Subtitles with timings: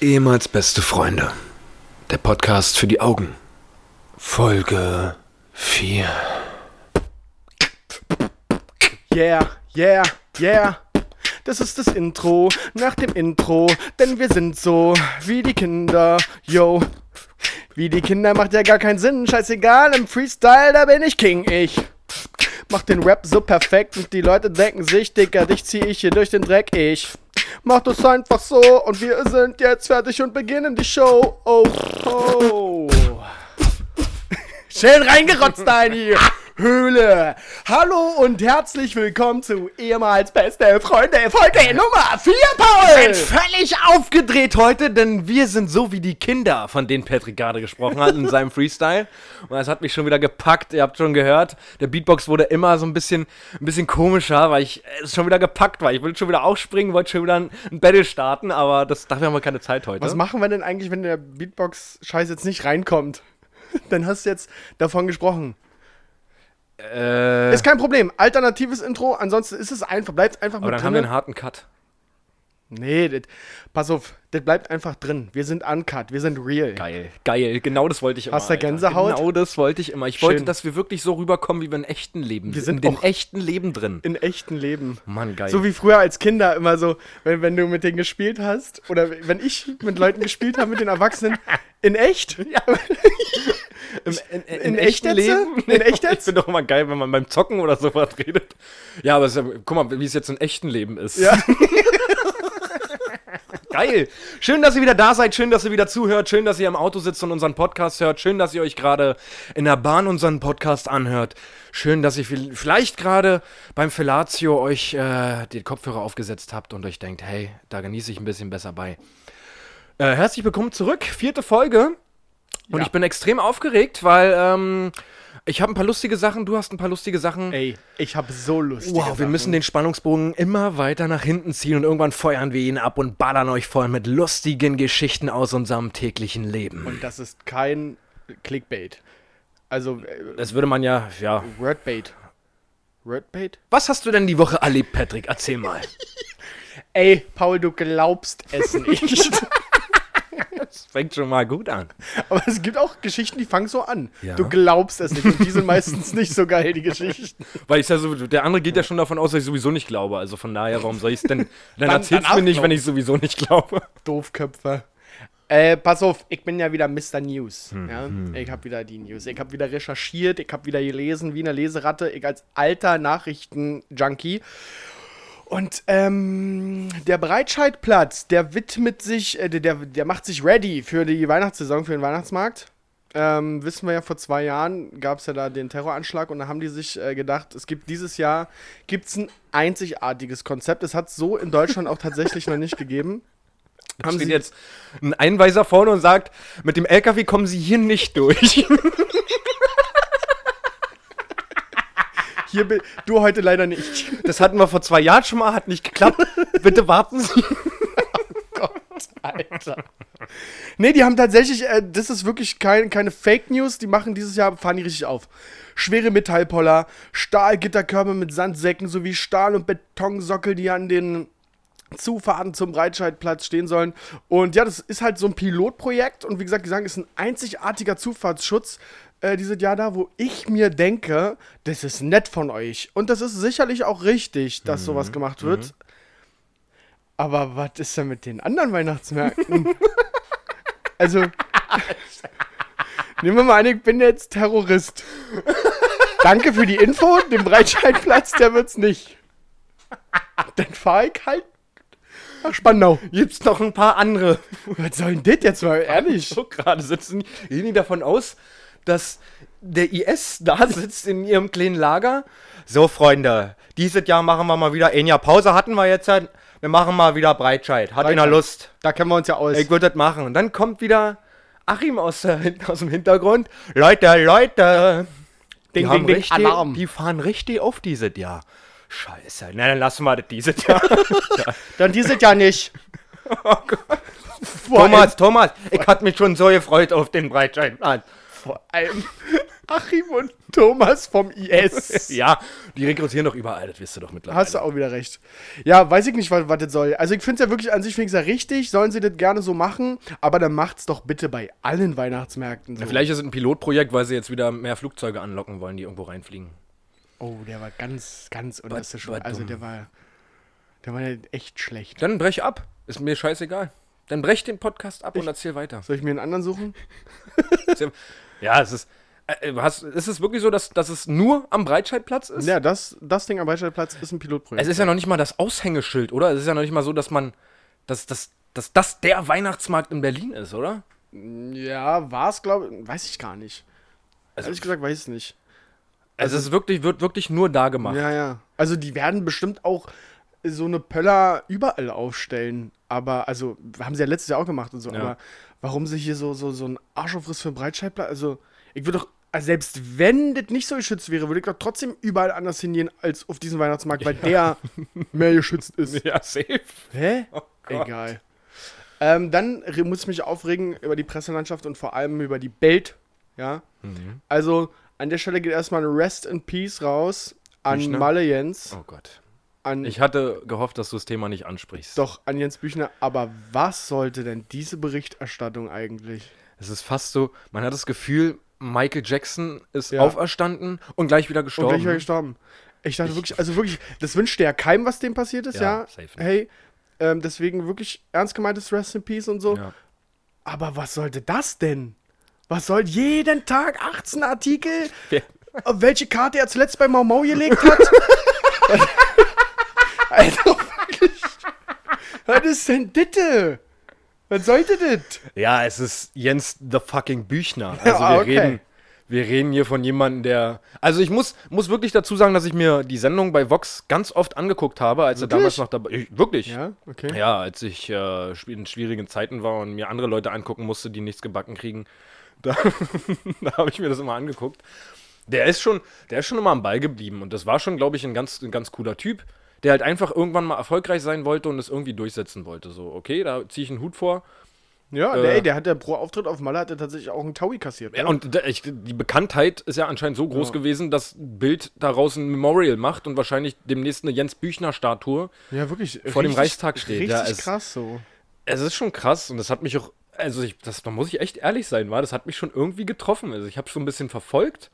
[0.00, 1.30] Ehemals beste Freunde.
[2.10, 3.34] Der Podcast für die Augen.
[4.16, 5.14] Folge
[5.52, 6.08] 4.
[9.14, 10.02] Yeah, yeah,
[10.38, 10.78] yeah.
[11.44, 13.66] Das ist das Intro nach dem Intro,
[13.98, 14.94] denn wir sind so
[15.26, 16.80] wie die Kinder, yo.
[17.74, 21.44] Wie die Kinder macht ja gar keinen Sinn, scheißegal, im Freestyle, da bin ich King,
[21.50, 21.76] ich.
[22.70, 26.10] Mach den Rap so perfekt und die Leute denken sich, Dicker, dich zieh ich hier
[26.10, 27.08] durch den Dreck, ich.
[27.62, 31.40] Mach das einfach so und wir sind jetzt fertig und beginnen die Show.
[31.44, 31.64] Oh,
[32.06, 32.88] oh.
[34.68, 36.16] Schön reingerotzt da in die
[36.60, 37.36] Höhle.
[37.66, 43.14] Hallo und herzlich willkommen zu ehemals beste Freunde Folge Nummer 4, Paul.
[43.14, 47.62] sind völlig aufgedreht heute, denn wir sind so wie die Kinder, von denen Patrick gerade
[47.62, 49.06] gesprochen hat in seinem Freestyle.
[49.48, 50.74] Und das hat mich schon wieder gepackt.
[50.74, 53.26] Ihr habt schon gehört, der Beatbox wurde immer so ein bisschen,
[53.58, 55.94] ein bisschen komischer, weil ich es schon wieder gepackt war.
[55.94, 59.28] Ich wollte schon wieder aufspringen, wollte schon wieder ein, ein Battle starten, aber das, dafür
[59.28, 60.04] haben wir keine Zeit heute.
[60.04, 63.22] Was machen wir denn eigentlich, wenn der Beatbox-Scheiß jetzt nicht reinkommt?
[63.88, 65.54] Dann hast du jetzt davon gesprochen.
[66.94, 68.12] Äh, Ist kein Problem.
[68.16, 71.06] Alternatives Intro, ansonsten ist es einfach, bleibt einfach aber mit dann haben wir drin.
[71.06, 71.66] einen harten Cut.
[72.72, 73.22] Nee, das,
[73.72, 75.28] pass auf, das bleibt einfach drin.
[75.32, 76.74] Wir sind uncut, wir sind real.
[76.74, 77.58] Geil, geil.
[77.58, 78.36] Genau das wollte ich immer.
[78.36, 79.16] Hast du Gänsehaut?
[79.16, 80.06] Genau das wollte ich immer.
[80.06, 80.28] Ich Schön.
[80.28, 83.02] wollte, dass wir wirklich so rüberkommen, wie wir in echten Leben Wir sind in dem
[83.02, 83.98] echten Leben drin.
[84.04, 84.98] In echten Leben.
[85.04, 85.48] Mann, geil.
[85.48, 89.10] So wie früher als Kinder immer so, wenn, wenn du mit denen gespielt hast oder
[89.26, 91.38] wenn ich mit Leuten gespielt habe, mit den Erwachsenen,
[91.82, 92.36] in echt?
[92.50, 92.62] Ja.
[94.04, 95.18] Im, in, in echt jetzt?
[95.66, 96.18] In echt jetzt?
[96.18, 98.54] Ich finde doch immer geil, wenn man beim Zocken oder so was redet.
[99.02, 101.18] Ja, aber ja, guck mal, wie es jetzt in echten Leben ist.
[101.18, 101.36] Ja.
[103.72, 104.08] Geil.
[104.40, 105.32] Schön, dass ihr wieder da seid.
[105.34, 106.28] Schön, dass ihr wieder zuhört.
[106.28, 108.18] Schön, dass ihr im Auto sitzt und unseren Podcast hört.
[108.18, 109.16] Schön, dass ihr euch gerade
[109.54, 111.36] in der Bahn unseren Podcast anhört.
[111.70, 113.42] Schön, dass ihr viel- vielleicht gerade
[113.76, 118.18] beim Fellatio euch äh, die Kopfhörer aufgesetzt habt und euch denkt, hey, da genieße ich
[118.18, 118.98] ein bisschen besser bei.
[119.98, 121.04] Äh, herzlich willkommen zurück.
[121.04, 121.92] Vierte Folge.
[122.70, 122.86] Und Ja.
[122.86, 124.92] ich bin extrem aufgeregt, weil ähm,
[125.44, 127.52] ich habe ein paar lustige Sachen, du hast ein paar lustige Sachen.
[127.52, 128.94] Ey, ich habe so Lust.
[128.94, 132.78] Wow, wir müssen den Spannungsbogen immer weiter nach hinten ziehen und irgendwann feuern wir ihn
[132.78, 136.86] ab und ballern euch voll mit lustigen Geschichten aus unserem täglichen Leben.
[136.86, 137.96] Und das ist kein
[138.44, 139.00] Clickbait.
[139.68, 141.42] Also, äh, Das würde man ja, ja.
[141.58, 142.14] Wordbait.
[143.04, 143.58] Wordbait?
[143.70, 145.26] Was hast du denn die Woche erlebt, Patrick?
[145.28, 145.80] Erzähl mal.
[146.92, 149.30] Ey, Paul, du glaubst es nicht.
[150.56, 151.88] Das fängt schon mal gut an.
[152.28, 154.10] Aber es gibt auch Geschichten, die fangen so an.
[154.22, 154.36] Ja.
[154.36, 155.24] Du glaubst es nicht.
[155.24, 157.44] Und die sind meistens nicht so geil, die Geschichten.
[157.68, 159.88] Weil ich ja so, der andere geht ja schon davon aus, dass ich sowieso nicht
[159.88, 160.18] glaube.
[160.18, 161.38] Also von daher, warum soll ich es denn?
[161.76, 163.82] Dann, Dann- erzähl's dann mir nicht, wenn ich sowieso nicht glaube.
[164.04, 164.84] Doofköpfe.
[165.48, 167.20] Äh, pass auf, ich bin ja wieder Mr.
[167.20, 167.72] News.
[167.72, 168.08] Hm, ja?
[168.38, 169.26] Ich habe wieder die News.
[169.26, 172.08] Ich habe wieder recherchiert, ich habe wieder gelesen wie eine Leseratte.
[172.10, 174.42] Ich als alter Nachrichten-Junkie.
[175.50, 181.26] Und ähm, der Breitscheidplatz, der widmet sich, äh, der, der, macht sich ready für die
[181.26, 182.66] Weihnachtssaison, für den Weihnachtsmarkt.
[183.14, 186.46] Ähm, wissen wir ja, vor zwei Jahren gab es ja da den Terroranschlag und da
[186.46, 188.48] haben die sich äh, gedacht, es gibt dieses Jahr
[188.86, 190.84] gibt's ein einzigartiges Konzept.
[190.84, 193.22] Es hat so in Deutschland auch tatsächlich noch nicht gegeben.
[194.04, 194.54] Haben steht jetzt
[195.02, 196.30] ein Einweiser vorne und sagt,
[196.62, 198.68] mit dem LKW kommen Sie hier nicht durch.
[202.50, 204.12] Hier, bi- du heute leider nicht.
[204.24, 206.20] Das hatten wir vor zwei Jahren schon mal, hat nicht geklappt.
[206.62, 207.44] Bitte warten Sie.
[209.22, 209.84] Alter.
[210.76, 214.36] Nee, die haben tatsächlich, äh, das ist wirklich kein, keine Fake News, die machen dieses
[214.36, 215.28] Jahr, fahren die richtig auf.
[215.74, 221.28] Schwere Metallpoller, Stahlgitterkörbe mit Sandsäcken sowie Stahl- und Betonsockel, die an den
[221.96, 223.94] Zufahrten zum Breitscheidplatz stehen sollen.
[224.28, 227.06] Und ja, das ist halt so ein Pilotprojekt und wie gesagt, die sagen, ist ein
[227.16, 228.78] einzigartiger Zufahrtsschutz
[229.20, 232.90] äh, dieses Jahr da, wo ich mir denke, das ist nett von euch.
[232.94, 235.74] Und das ist sicherlich auch richtig, dass sowas gemacht wird.
[237.16, 239.74] Aber was ist denn mit den anderen Weihnachtsmärkten?
[240.98, 241.20] also,
[243.22, 245.04] nehmen wir mal an, ich bin jetzt Terrorist.
[246.22, 249.18] Danke für die Info, den Breitscheidplatz, der wird's nicht.
[250.56, 251.44] Dann fahr ich halt
[252.42, 252.98] nach Spandau.
[253.12, 254.38] Gibt's noch ein paar andere.
[254.66, 256.28] Was soll denn das jetzt mal, ehrlich?
[256.28, 258.36] so gerade sitzen, gehen die davon aus,
[258.84, 259.18] dass
[259.60, 262.24] der IS da sitzt in ihrem kleinen Lager.
[262.66, 266.28] So, Freunde, dieses Jahr machen wir mal wieder, ein Jahr Pause hatten wir jetzt, halt.
[266.60, 267.94] wir machen mal wieder Breitscheid.
[267.94, 268.26] Hat einer.
[268.26, 268.70] Lust?
[268.82, 269.56] Da kennen wir uns ja aus.
[269.56, 270.24] Ich würde das machen.
[270.24, 271.18] Und dann kommt wieder
[271.66, 273.48] Achim aus, der, aus dem Hintergrund.
[273.74, 275.06] Leute, Leute.
[275.74, 276.74] Ding, die, haben ding, ding, richtig, Alarm.
[276.74, 278.40] die fahren richtig auf dieses Jahr.
[278.88, 280.82] Scheiße, na dann lassen wir das dieses Jahr.
[281.78, 282.72] Dann dieses Jahr nicht.
[284.66, 288.02] Thomas, Thomas, ich hatte mich schon so gefreut auf den Breitscheidplan.
[288.42, 289.04] Vor allem,
[289.66, 292.08] Achim und Thomas vom IS.
[292.20, 292.40] Ja,
[292.76, 294.40] die rekrutieren doch überall, das wisst ihr doch mittlerweile.
[294.40, 295.20] Hast du auch wieder recht.
[295.64, 296.94] Ja, weiß ich nicht, was, was das soll.
[296.94, 299.42] Also ich finde es ja wirklich an sich finde ja richtig, sollen sie das gerne
[299.42, 302.82] so machen, aber dann macht's doch bitte bei allen Weihnachtsmärkten so.
[302.82, 305.82] Ja, vielleicht ist es ein Pilotprojekt, weil sie jetzt wieder mehr Flugzeuge anlocken wollen, die
[305.84, 306.50] irgendwo reinfliegen.
[307.18, 309.86] oh, der war ganz, ganz unterste Also der war,
[310.84, 311.02] der war
[311.32, 312.00] echt schlecht.
[312.02, 312.66] Dann brech ab.
[312.86, 313.70] Ist mir scheißegal.
[314.08, 315.82] Dann brech den Podcast ab und erzähl weiter.
[315.82, 316.74] Soll ich mir einen anderen suchen?
[318.40, 318.88] Ja, es ist.
[319.26, 322.46] Äh, hast, ist es wirklich so, dass, dass es nur am Breitscheidplatz ist?
[322.46, 324.62] Ja, das, das Ding am Beispielplatz ist ein Pilotprojekt.
[324.62, 326.30] Es ist ja noch nicht mal das Aushängeschild, oder?
[326.32, 327.32] Es ist ja noch nicht mal so, dass man.
[327.86, 330.82] Dass, dass, dass das der Weihnachtsmarkt in Berlin ist, oder?
[331.12, 333.64] ja, war es, glaube ich, weiß ich gar nicht.
[334.36, 335.36] Also- Ehrlich gesagt, weiß ich nicht.
[336.16, 337.96] Also, es ist wirklich, wird wirklich nur da gemacht.
[337.96, 338.38] Ja, ja.
[338.56, 339.86] Also die werden bestimmt auch
[340.44, 342.72] so eine Pöller überall aufstellen.
[342.90, 344.90] Aber, also, haben sie ja letztes Jahr auch gemacht und so.
[344.90, 345.00] Ja.
[345.00, 345.16] Aber
[345.60, 348.08] warum sie hier so, so, so ein Arschaufriss für einen Breitscheidplatz?
[348.08, 348.38] Also,
[348.74, 351.96] ich würde doch, also selbst wenn das nicht so geschützt wäre, würde ich doch trotzdem
[352.00, 354.56] überall anders hingehen als auf diesen Weihnachtsmarkt, weil der
[355.12, 356.04] mehr geschützt ist.
[356.04, 356.60] Ja, safe.
[356.92, 357.26] Hä?
[357.30, 357.86] Gott.
[357.86, 358.20] Egal.
[358.98, 362.96] Ähm, dann muss ich mich aufregen über die Presselandschaft und vor allem über die Bild.
[363.36, 363.62] Ja.
[363.82, 364.20] Mhm.
[364.28, 367.90] Also an der Stelle geht erstmal ein Rest in Peace raus an?
[367.92, 368.76] Malle Jens.
[368.78, 369.20] Oh Gott.
[369.62, 371.98] An, Ich hatte gehofft, dass du das Thema nicht ansprichst.
[371.98, 372.90] doch, an Jens Büchner.
[373.00, 376.30] Aber was sollte denn diese Berichterstattung eigentlich?
[376.58, 380.00] Es ist fast so, man hat das Gefühl, Michael Jackson ist Ja.
[380.02, 381.70] auferstanden und gleich wieder Und gestorben.
[381.70, 382.36] gleich war er gestorben.
[382.82, 386.04] Ich dachte wirklich, also wirklich, das wünschte ja keinem, was dem passiert ist, Ja, ja.
[386.16, 386.48] Hey,
[386.98, 389.56] ähm, deswegen wirklich ernst gemeintes Rest in Peace und so.
[389.56, 389.72] Ja.
[390.44, 391.94] Aber was sollte das denn?
[392.48, 394.90] Was soll jeden Tag 18 Artikel?
[395.64, 397.78] Auf welche Karte er zuletzt bei Mau Mau gelegt hat?
[400.10, 401.22] Alter, wirklich.
[402.26, 403.60] Was ist denn ditte?
[404.28, 405.20] Was sollte das?
[405.34, 407.76] Ja, es ist Jens the fucking Büchner.
[407.84, 408.38] Also wir okay.
[408.38, 408.60] reden,
[409.08, 410.60] wir reden hier von jemandem, der.
[410.80, 414.12] Also ich muss, muss wirklich dazu sagen, dass ich mir die Sendung bei Vox ganz
[414.12, 415.38] oft angeguckt habe, als er Wirklich?
[415.38, 415.90] damals noch dabei.
[415.90, 416.46] Ich, wirklich.
[416.46, 417.18] Ja, okay.
[417.18, 421.00] Ja, als ich äh, in schwierigen Zeiten war und mir andere Leute angucken musste, die
[421.00, 421.86] nichts gebacken kriegen,
[422.42, 422.56] da,
[423.40, 424.62] da habe ich mir das immer angeguckt.
[425.26, 425.80] Der ist schon,
[426.10, 428.40] der ist schon immer am Ball geblieben und das war schon, glaube ich, ein ganz,
[428.42, 429.24] ein ganz cooler Typ,
[429.62, 432.70] der halt einfach irgendwann mal erfolgreich sein wollte und es irgendwie durchsetzen wollte.
[432.70, 434.22] So, okay, da ziehe ich einen Hut vor.
[434.92, 435.22] Ja, Äh.
[435.22, 437.58] der, ey, der hat ja pro Auftritt auf Malle hat er tatsächlich auch einen Taui
[437.58, 437.96] kassiert.
[437.96, 438.08] Ja, ne?
[438.08, 440.52] und da- ich, die Bekanntheit ist ja anscheinend so groß Ja.
[440.54, 445.30] gewesen, dass Bild daraus ein Memorial macht und wahrscheinlich demnächst eine Jens Büchner-Statue.
[445.52, 446.00] ja, wirklich.
[446.06, 448.00] vor dem Reichstag steht, Richtig ja, es- krass so.
[448.46, 451.20] Es ist schon krass und das hat mich auch, also ich, das, da muss ich
[451.20, 453.32] echt ehrlich sein, war, das hat mich schon irgendwie getroffen.
[453.32, 454.70] Also ich habe so ein bisschen verfolgt.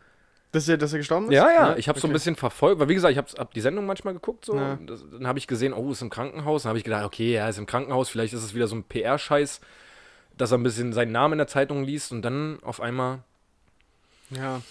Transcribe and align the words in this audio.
Dass 0.57 0.67
er, 0.71 0.79
dass 0.79 0.91
er 0.95 1.01
gestorben 1.01 1.27
ist? 1.27 1.35
Ja, 1.35 1.51
ja, 1.51 1.77
ich 1.77 1.87
habe 1.87 2.01
so 2.01 2.07
ein 2.07 2.11
okay. 2.11 2.15
bisschen 2.15 2.35
verfolgt, 2.35 2.81
weil 2.81 2.89
wie 2.89 2.95
gesagt, 2.95 3.13
ich 3.13 3.19
habe 3.19 3.29
hab 3.37 3.53
die 3.53 3.61
Sendung 3.61 3.85
manchmal 3.85 4.15
geguckt, 4.15 4.47
so. 4.47 4.57
Ja. 4.57 4.79
Das, 4.87 5.05
dann 5.13 5.27
habe 5.27 5.39
ich 5.39 5.47
gesehen, 5.47 5.75
oh, 5.75 5.93
ist 5.93 6.01
im 6.01 6.09
Krankenhaus. 6.09 6.63
Dann 6.63 6.71
habe 6.71 6.79
ich 6.79 6.85
gedacht, 6.85 7.05
okay, 7.05 7.35
er 7.35 7.51
ist 7.51 7.59
im 7.59 7.67
Krankenhaus, 7.67 8.09
vielleicht 8.09 8.33
ist 8.33 8.43
es 8.43 8.55
wieder 8.55 8.67
so 8.67 8.75
ein 8.75 8.83
PR-Scheiß, 8.83 9.61
dass 10.39 10.53
er 10.53 10.57
ein 10.57 10.63
bisschen 10.63 10.95
seinen 10.95 11.13
Namen 11.13 11.33
in 11.33 11.39
der 11.39 11.47
Zeitung 11.47 11.85
liest 11.85 12.11
und 12.11 12.23
dann 12.23 12.59
auf 12.63 12.81
einmal. 12.81 13.19
Ja. 14.31 14.63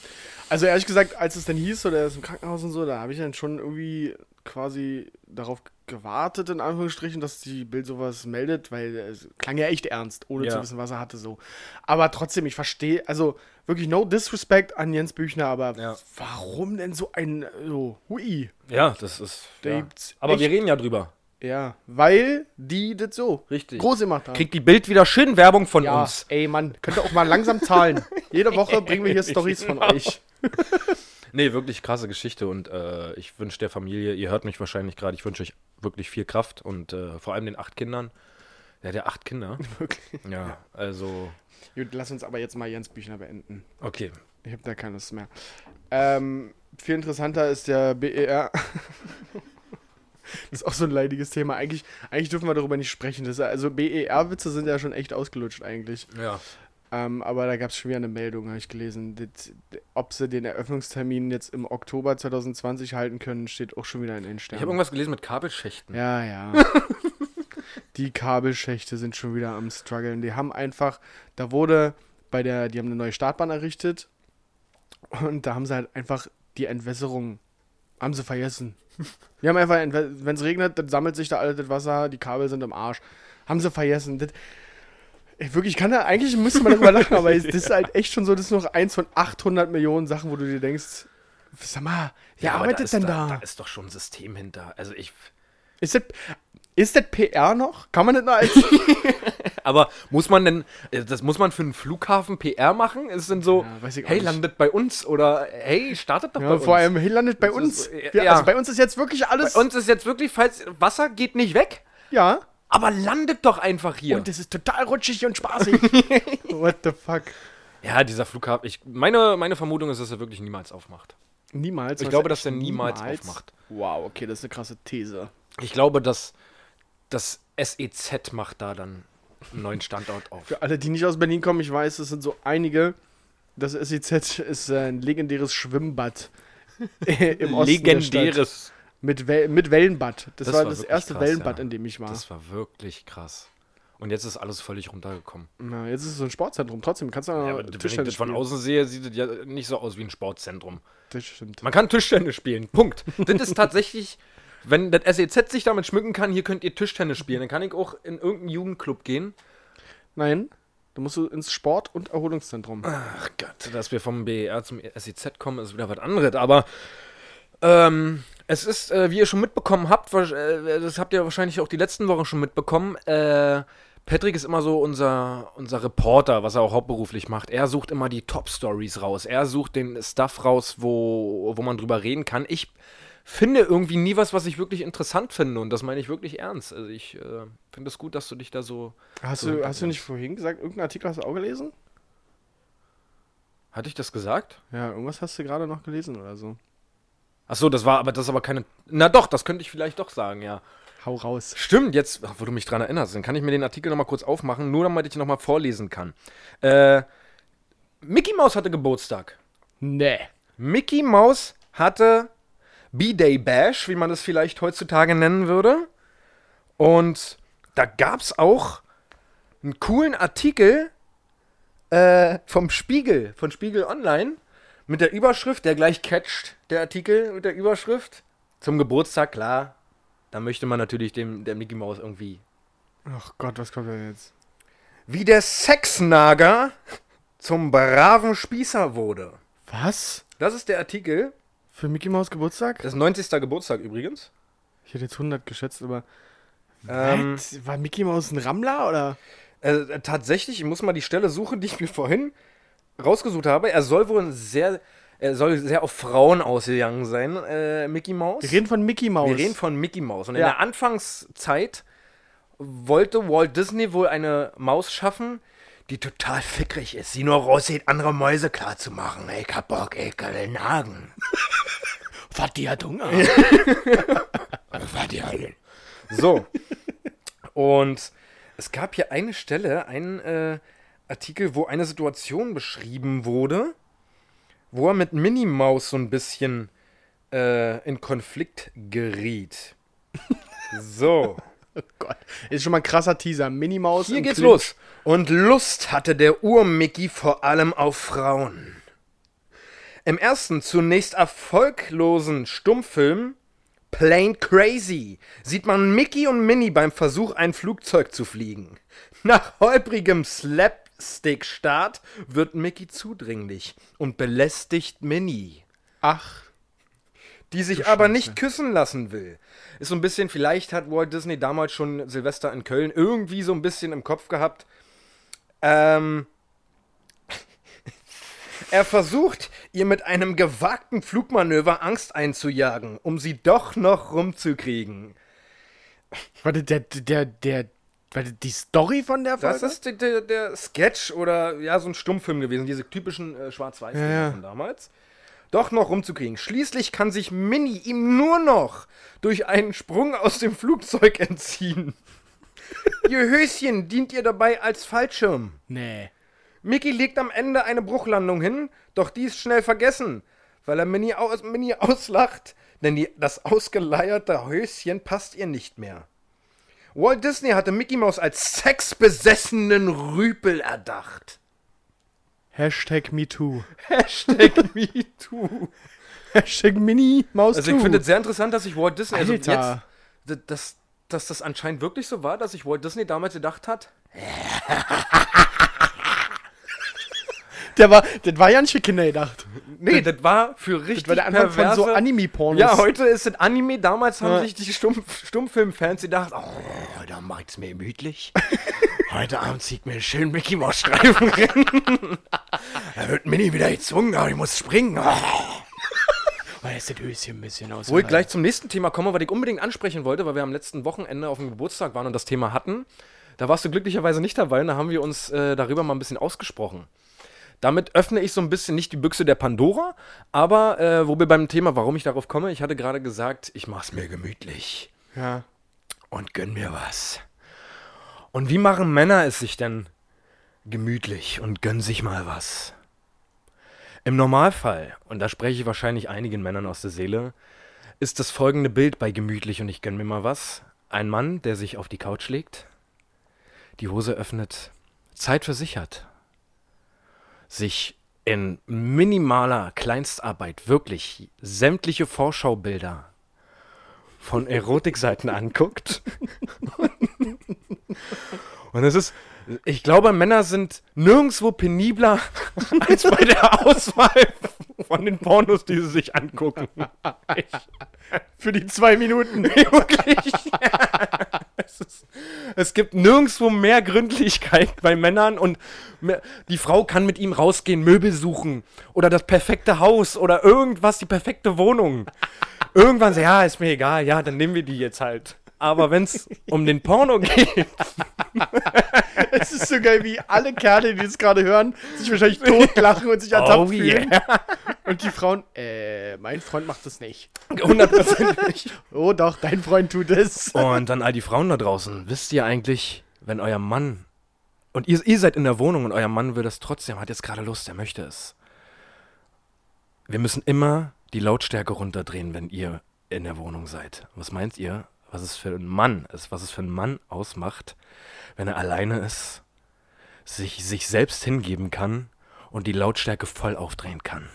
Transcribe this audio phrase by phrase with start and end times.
[0.50, 3.00] Also ehrlich gesagt, als es dann hieß, oder er ist im Krankenhaus und so, da
[3.00, 8.71] habe ich dann schon irgendwie quasi darauf gewartet, in Anführungsstrichen, dass die Bild sowas meldet,
[8.71, 10.51] weil es klang ja echt ernst, ohne Ja.
[10.53, 11.38] zu wissen, was er hatte so.
[11.83, 13.38] Aber trotzdem, ich verstehe, also
[13.68, 15.95] wirklich no disrespect an Jens Büchner, aber Ja.
[16.15, 18.50] warum denn so ein, so, hui?
[18.69, 19.47] Ja, das ist.
[19.63, 19.86] Ja.
[20.19, 21.12] Aber wir reden ja drüber.
[21.41, 23.80] Ja, weil die das so Richtig.
[23.80, 24.36] groß gemacht haben.
[24.36, 26.25] Kriegt die Bild wieder schön Werbung von uns.
[26.30, 28.03] ey Mann, könnt ihr auch mal langsam zahlen.
[28.31, 29.94] Jede Woche bringen wir hier Stories von Genau.
[29.94, 30.21] euch.
[31.36, 35.16] Nee, wirklich krasse Geschichte und äh, ich wünsche der Familie, ihr hört mich wahrscheinlich gerade,
[35.16, 38.10] ich wünsche euch wirklich viel Kraft und äh, vor allem den acht Kindern.
[38.82, 39.58] Der hat ja acht Kinder.
[39.80, 40.22] Wirklich.
[40.30, 41.30] Ja, also,
[41.75, 43.65] Gut, lass uns aber jetzt mal Jens Büchner beenden.
[43.82, 44.12] okay.
[44.44, 45.27] Ich habe da keine Lust mehr.
[45.92, 48.51] Ähm, viel interessanter ist der BER.
[50.51, 51.56] das ist auch so ein leidiges Thema.
[51.56, 53.25] Eigentlich, eigentlich dürfen wir darüber nicht sprechen.
[53.25, 56.08] Das, also BER-Witze sind ja schon echt ausgelutscht eigentlich.
[56.15, 56.39] Ja.
[56.92, 59.15] Ähm, aber da gab es schon wieder eine Meldung, habe ich gelesen.
[59.15, 59.51] Das,
[59.94, 64.24] ob sie den Eröffnungstermin jetzt im Oktober 2020 halten können, steht auch schon wieder in
[64.24, 64.62] den Ich Sternen.
[64.62, 65.96] habe irgendwas gelesen mit Kabelschächten.
[65.96, 66.54] Ja, ja.
[67.98, 70.22] die Kabelschächte sind schon wieder am struggeln.
[70.22, 71.00] Die haben einfach,
[71.36, 71.94] da wurde
[72.32, 74.10] bei der, die haben eine neue Startbahn errichtet
[75.22, 76.27] und da haben sie halt einfach
[76.58, 77.39] die Entwässerung,
[78.00, 78.75] haben sie vergessen.
[79.42, 82.48] Die haben einfach, wenn es regnet, dann sammelt sich da alles das Wasser, die Kabel
[82.48, 83.01] sind im Arsch.
[83.46, 84.18] Haben sie vergessen.
[84.20, 84.30] Das,
[85.38, 88.13] ey, wirklich, ich kann da, eigentlich müsste man darüber lachen, aber das ist halt echt
[88.13, 91.06] schon so, das ist noch eins von 800 Millionen Sachen, wo du dir denkst,
[91.60, 93.27] sag mal, wer aber arbeitet ist denn da?
[93.27, 93.36] da?
[93.36, 94.74] Da ist doch schon ein System hinter.
[94.77, 95.13] Also ich.
[95.82, 96.04] Ist das,
[96.75, 97.92] ist das PR noch?
[97.92, 98.51] Kann man das noch als.
[99.63, 103.10] Aber muss man denn, äh, das muss man für einen Flughafen PR machen?
[103.10, 104.24] Ist es denn so, Ja, hey, nicht.
[104.24, 106.63] landet bei uns oder hey, startet doch bei Ja, uns.
[106.63, 107.88] vor allem, hey, landet bei Das uns.
[107.88, 108.32] ist ja, ja, ja.
[108.34, 109.54] Also bei uns ist jetzt wirklich alles.
[109.54, 112.42] bei uns ist jetzt wirklich, falls Wasser geht nicht weg, ja.
[112.75, 114.17] Aber landet doch einfach hier.
[114.17, 115.82] Und es ist total rutschig und spaßig.
[116.50, 117.24] What the fuck?
[117.82, 118.67] Ja, dieser Flughafen.
[118.67, 121.15] Ich, meine, meine Vermutung ist, dass er wirklich niemals aufmacht.
[121.53, 122.01] Niemals.
[122.01, 123.53] Ich glaube, dass er niemals aufmacht.
[123.70, 125.29] Wow, okay, das ist eine krasse These.
[125.62, 126.34] Ich glaube, dass
[127.10, 129.05] das SEZ macht da dann
[129.53, 130.46] einen neuen Standort auf.
[130.46, 132.94] Für alle, die nicht aus Berlin kommen, ich weiß, es sind so einige.
[133.55, 136.29] Das SEZ ist ein legendäres Schwimmbad
[137.05, 138.13] im Osten der Stadt.
[138.13, 138.74] Legendäres.
[139.05, 140.27] Mit, Wel mit Wellenbad.
[140.35, 141.62] Das, Das war war das erste krass, Wellenbad, ja.
[141.63, 142.09] in dem ich war.
[142.09, 143.50] Das war wirklich krass.
[143.97, 145.47] Und jetzt ist alles völlig runtergekommen.
[145.57, 146.81] Na, jetzt ist es so ein Sportzentrum.
[146.81, 149.15] Trotzdem kannst du Ja, ja, aber wenn ich Tischtennis das von außen sehe, sieht es
[149.15, 150.81] ja nicht so aus wie ein Sportzentrum.
[151.12, 151.63] Das stimmt.
[151.63, 152.67] Man kann Tischtennis spielen.
[152.67, 153.05] Punkt.
[153.17, 154.17] das ist tatsächlich,
[154.63, 157.39] wenn das SEZ sich damit schmücken kann, hier könnt ihr Tischtennis spielen.
[157.39, 159.33] Dann kann ich auch in irgendeinen Jugendclub gehen.
[160.15, 160.50] Nein,
[160.95, 162.81] da musst du ins Sport- und Erholungszentrum.
[162.85, 166.35] Ach Gott, dass wir vom BER zum SEZ kommen, ist wieder was anderes.
[166.35, 166.65] Aber
[167.65, 171.67] ähm, es ist, äh, wie ihr schon mitbekommen habt, äh, das habt ihr wahrscheinlich auch
[171.67, 173.63] die letzten Wochen schon mitbekommen, äh,
[174.05, 177.50] Patrick ist immer so unser, unser Reporter, was er auch hauptberuflich macht.
[177.50, 179.25] Er sucht immer die Top-Stories raus.
[179.25, 182.45] Er sucht den Stuff raus, wo, wo man drüber reden kann.
[182.48, 182.72] Ich
[183.24, 185.60] finde irgendwie nie was, was ich wirklich interessant finde.
[185.60, 186.72] Und das meine ich wirklich ernst.
[186.72, 188.93] Also ich äh, finde es gut, dass du dich da so.
[189.24, 191.74] Hast So, du, hast du nicht vorhin gesagt, irgendeinen Artikel hast du auch gelesen?
[193.72, 194.62] Hatte ich das gesagt?
[194.72, 196.57] Ja, irgendwas hast du gerade noch gelesen oder so.
[197.48, 198.66] Ach so, das war aber das ist aber keine.
[198.88, 200.62] Na doch, das könnte ich vielleicht doch sagen, ja.
[201.06, 201.54] Hau raus.
[201.56, 204.24] Stimmt, jetzt, wo du mich dran erinnerst, dann kann ich mir den Artikel nochmal kurz
[204.24, 206.16] aufmachen, nur damit ich ihn nochmal vorlesen kann.
[206.62, 207.04] Äh,
[208.02, 209.38] Mickey Mouse hatte Geburtstag.
[209.80, 210.20] Nee.
[210.58, 212.30] Mickey Mouse hatte
[212.92, 215.88] B-Day Bash, wie man das vielleicht heutzutage nennen würde.
[216.78, 217.38] Und
[217.75, 218.82] da gab es auch
[219.64, 220.90] einen coolen Artikel
[221.90, 224.34] äh, vom Spiegel, von Spiegel Online,
[224.88, 228.24] mit der Überschrift, der gleich catcht, der Artikel mit der Überschrift.
[228.60, 229.75] Zum Geburtstag, klar.
[230.32, 232.39] Da möchte man natürlich dem der Mickey Mouse irgendwie.
[233.06, 234.34] Ach Gott, was kommt denn jetzt?
[235.08, 236.72] Wie der Sexnager
[237.38, 239.34] zum braven Spießer wurde.
[239.72, 240.25] Was?
[240.39, 241.32] Das ist der Artikel.
[241.72, 242.77] Für Mickey Mouse Geburtstag?
[242.77, 243.30] Das ist 90.
[243.42, 244.32] Geburtstag übrigens.
[244.86, 246.04] Ich hätte jetzt 100 geschätzt, aber.
[246.88, 247.38] Ähm?
[247.65, 249.18] War Mickey Mouse ein Rammler oder?
[249.62, 252.32] Äh, tatsächlich, ich muss mal die Stelle suchen, die ich mir vorhin
[253.04, 253.72] rausgesucht habe.
[253.72, 254.80] Er soll wohl ein sehr,
[255.20, 258.44] er soll sehr auf Frauen ausgegangen sein, äh, Mickey Mouse.
[258.44, 259.30] Wir reden von Mickey Mouse.
[259.30, 260.30] Wir reden von Mickey Mouse.
[260.30, 260.48] Und in Ja.
[260.50, 261.84] der Anfangszeit
[262.58, 265.42] wollte Walt Disney wohl eine Maus schaffen,
[265.90, 269.30] die total fickrig ist, die nur raussieht, andere Mäuse klar zu machen.
[269.40, 271.12] Ich hab Bock, ich den Nagen.
[272.36, 273.12] Was die hat Hunger.
[274.72, 275.56] Was die halten.
[276.10, 276.46] So.
[277.54, 278.12] Und
[278.58, 280.60] es gab hier eine Stelle, einen äh,
[281.07, 283.75] Artikel, wo eine Situation beschrieben wurde,
[284.71, 286.69] wo er mit Minnie Maus so ein bisschen
[287.31, 289.75] äh, in Konflikt geriet.
[290.81, 291.38] So.
[292.00, 292.17] Gott.
[292.50, 293.50] Ist schon mal ein krasser Teaser.
[293.50, 294.07] Minnie Maus.
[294.07, 294.51] Hier geht's Clinch.
[294.51, 294.75] los.
[295.03, 298.75] Und Lust hatte der Ur-Mickey vor allem auf Frauen.
[300.03, 303.35] Im ersten, zunächst erfolglosen Stummfilm
[303.97, 308.77] Plain Crazy sieht man Mickey und Minnie beim Versuch, ein Flugzeug zu fliegen.
[309.24, 310.25] Nach holprigem
[311.00, 315.64] Slapstick-Start wird Mickey zudringlich und belästigt Minnie
[316.02, 316.44] Ach.
[317.54, 318.12] die sich Du aber Scheiße.
[318.14, 319.40] nicht küssen lassen will.
[319.80, 323.54] Ist so ein bisschen, vielleicht hat Walt Disney damals schon Silvester in Köln irgendwie so
[323.54, 324.66] ein bisschen im Kopf gehabt.
[325.62, 326.28] Ähm,
[328.72, 335.16] er versucht, ihr mit einem gewagten Flugmanöver Angst einzujagen, um sie doch noch rumzukriegen.
[336.44, 337.66] Warte, der, der, der,
[338.24, 339.60] die Story von der Folge?
[339.60, 343.95] Das ist der, der, Sketch oder ja, so ein Stummfilm gewesen, diese typischen äh, schwarz-weiß
[343.95, 344.31] Ja, ja.
[344.31, 344.89] von damals.
[345.51, 346.38] Doch noch rumzukriegen.
[346.38, 348.88] Schließlich kann sich Minnie ihm nur noch
[349.22, 351.93] durch einen Sprung aus dem Flugzeug entziehen.
[353.10, 355.53] ihr Höschen dient ihr dabei als Fallschirm.
[355.67, 356.10] Nee.
[356.62, 360.24] Mickey legt am Ende eine Bruchlandung hin, doch die ist schnell vergessen,
[360.65, 366.07] weil er Minnie, aus, Minnie auslacht, denn die, das ausgeleierte Höschen passt ihr nicht mehr.
[366.96, 371.40] Walt Disney hatte Mickey Mouse als sexbesessenen Rüpel erdacht.
[372.52, 373.64] Hashtag MeToo.
[373.88, 375.68] Hashtag MeToo.
[376.32, 379.84] Hashtag Minnie Maus Also ich finde es sehr interessant, dass sich Walt Disney, also Alter.
[380.25, 380.75] jetzt, dass,
[381.10, 383.90] dass das anscheinend wirklich so war, dass sich Walt Disney damals gedacht hat,
[387.77, 389.46] Der war, das war ja nicht für Kinder gedacht.
[389.79, 392.60] nee, das war für richtig Das war der Anfang von so perverse- Anime-Pornos.
[392.62, 393.79] Ja, heute ist es Anime.
[393.79, 394.39] Damals haben Ja.
[394.41, 396.44] sich die Stumpf Stummfilm-Fans gedacht, oh,
[397.00, 398.32] heute macht's mir gemütlich.
[399.12, 401.65] heute Abend zieht mir schönen Mickey Mouse Streifen rein.
[402.96, 404.98] da wird Minnie wieder gezwungen, aber ich muss springen.
[404.98, 405.03] Oh.
[406.62, 407.89] Weil ist das Höschen ein bisschen aus.
[407.89, 410.51] Wo ich gleich zum nächsten Thema komme, was ich unbedingt ansprechen wollte, weil wir am
[410.51, 412.86] letzten Wochenende auf dem Geburtstag waren und das Thema hatten.
[413.38, 416.00] Da warst du glücklicherweise nicht dabei und da haben wir uns äh, darüber mal ein
[416.00, 416.86] bisschen ausgesprochen.
[417.62, 419.95] Damit öffne ich so ein bisschen nicht die Büchse der Pandora,
[420.31, 423.67] aber äh, wo wir beim Thema, warum ich darauf komme, ich hatte gerade gesagt, ich
[423.67, 425.43] mach's mir gemütlich Ja.
[426.09, 427.19] und gönn mir was.
[428.31, 429.88] Und wie machen Männer es sich denn
[430.65, 432.74] gemütlich und gönnen sich mal was?
[434.03, 437.33] Im Normalfall, und da spreche ich wahrscheinlich einigen Männern aus der Seele,
[438.00, 440.62] ist das folgende Bild bei gemütlich und ich gönn mir mal was.
[440.89, 442.67] Ein Mann, der sich auf die Couch legt,
[443.79, 444.71] die Hose öffnet,
[445.13, 445.53] Zeit für
[447.48, 453.14] sich in minimaler Kleinstarbeit wirklich sämtliche Vorschaubilder
[454.20, 456.02] von Erotikseiten anguckt.
[458.74, 459.14] Und es ist,
[459.64, 462.20] ich glaube, Männer sind nirgendwo penibler
[462.82, 464.34] als bei der Auswahl
[464.88, 466.68] von den Pornos, die sie sich angucken.
[468.38, 469.44] Für die zwei Minuten.
[469.46, 470.34] Wirklich.
[471.65, 472.07] Es, ist,
[472.55, 475.57] es gibt nirgendwo mehr Gründlichkeit bei Männern und
[476.50, 481.05] die Frau kann mit ihm rausgehen, Möbel suchen oder das perfekte Haus oder irgendwas, die
[481.05, 482.05] perfekte Wohnung.
[482.74, 485.38] Irgendwann so, ja, ist mir egal, ja, dann nehmen wir die jetzt halt.
[485.57, 487.67] Aber wenn es um den Porno geht,
[489.31, 493.22] Es ist so geil, wie alle Kerle, die das gerade hören, sich wahrscheinlich totlachen und
[493.22, 494.10] sich ertappt oh fühlen.
[494.86, 497.30] Und die Frauen, äh, mein Freund macht das nicht.
[497.50, 498.70] hundertprozentig.
[498.92, 500.50] Oh doch, dein Freund tut es.
[500.50, 504.06] Und dann all die Frauen da draußen, wisst ihr eigentlich, wenn euer Mann
[504.75, 507.24] und ihr, ihr seid in der Wohnung und euer Mann will das trotzdem, hat jetzt
[507.24, 508.36] gerade Lust, er möchte es.
[510.06, 514.08] Wir müssen immer die Lautstärke runterdrehen, wenn ihr in der Wohnung seid.
[514.15, 517.77] Was meint ihr, was es für ein Mann ist, was es für ein Mann ausmacht,
[518.36, 519.44] wenn er alleine ist,
[520.25, 522.10] sich, sich selbst hingeben kann
[522.51, 524.27] und die Lautstärke voll aufdrehen kann?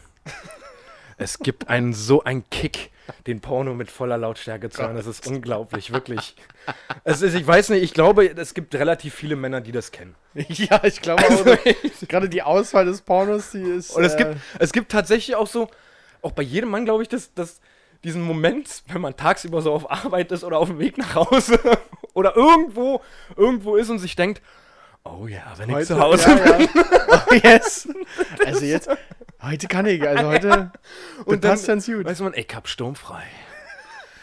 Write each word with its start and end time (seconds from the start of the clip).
Es 1.17 1.39
gibt 1.39 1.69
einen 1.69 1.93
so 1.93 2.25
einen 2.25 2.49
Kick, 2.49 2.91
den 3.27 3.41
Porno 3.41 3.75
mit 3.75 3.91
voller 3.91 4.17
Lautstärke 4.17 4.71
zu 4.71 4.83
hören. 4.83 4.97
Das 4.97 5.07
ist 5.07 5.27
unglaublich, 5.27 5.93
wirklich. 5.93 6.35
Es 7.05 7.21
ist, 7.21 7.35
ich 7.35 7.47
weiß 7.47 7.71
nicht, 7.71 7.83
ich 7.83 7.93
glaube, 7.93 8.27
es 8.27 8.55
gibt 8.55 8.75
relativ 8.75 9.15
viele 9.15 9.37
Männer, 9.37 9.61
die 9.61 9.73
das 9.73 9.93
kennen. 9.93 10.15
Ja, 10.49 10.81
ich 10.85 11.03
glaube 11.03 11.25
auch. 11.25 11.45
gerade 12.09 12.29
die 12.29 12.43
Auswahl 12.43 12.87
des 12.87 13.03
Pornos, 13.03 13.51
die 13.51 13.63
ist. 13.63 13.91
Und 13.91 14.05
es 14.05 14.15
äh, 14.15 14.19
gibt, 14.19 14.37
es 14.59 14.73
gibt 14.73 14.93
tatsächlich 14.93 15.37
auch 15.37 15.47
so, 15.47 15.69
auch 16.23 16.33
bei 16.33 16.43
jedem 16.43 16.71
Mann, 16.71 16.85
glaube 16.85 17.03
ich, 17.03 17.09
das, 17.09 17.35
das, 17.35 17.61
diesen 18.05 18.23
Moment, 18.23 18.83
wenn 18.89 19.01
man 19.01 19.17
tagsüber 19.17 19.61
so 19.61 19.73
auf 19.73 19.91
Arbeit 19.91 20.33
ist 20.33 20.45
oder 20.45 20.59
auf 20.59 20.69
dem 20.69 20.79
Weg 20.79 20.97
nach 20.99 21.15
Hause 21.17 21.59
oder 22.15 22.37
irgendwo, 22.37 23.03
irgendwo 23.37 23.77
ist 23.77 23.91
und 23.91 23.99
sich 23.99 24.17
denkt, 24.17 24.41
oh 25.05 25.27
ja, 25.27 25.53
wenn 25.57 25.71
ich 25.71 25.87
zu 25.87 25.99
Hause 25.99 26.31
ja, 26.31 26.59
ja. 26.59 26.69
Oh, 27.09 27.35
yes. 27.35 27.89
Also 28.45 28.65
jetzt, 28.65 28.89
heute 29.43 29.69
kann 29.69 29.87
ich, 29.87 30.07
also 30.07 30.27
heute. 30.29 30.73
Und 31.25 31.45
das 31.45 31.51
passt 31.51 31.69
dann 31.69 31.77
ganz 31.77 31.87
gut. 31.87 32.05
weiß 32.05 32.21
man, 32.21 32.35
ich 32.35 32.49
hab 32.55 32.69
sturmfrei. 32.69 33.25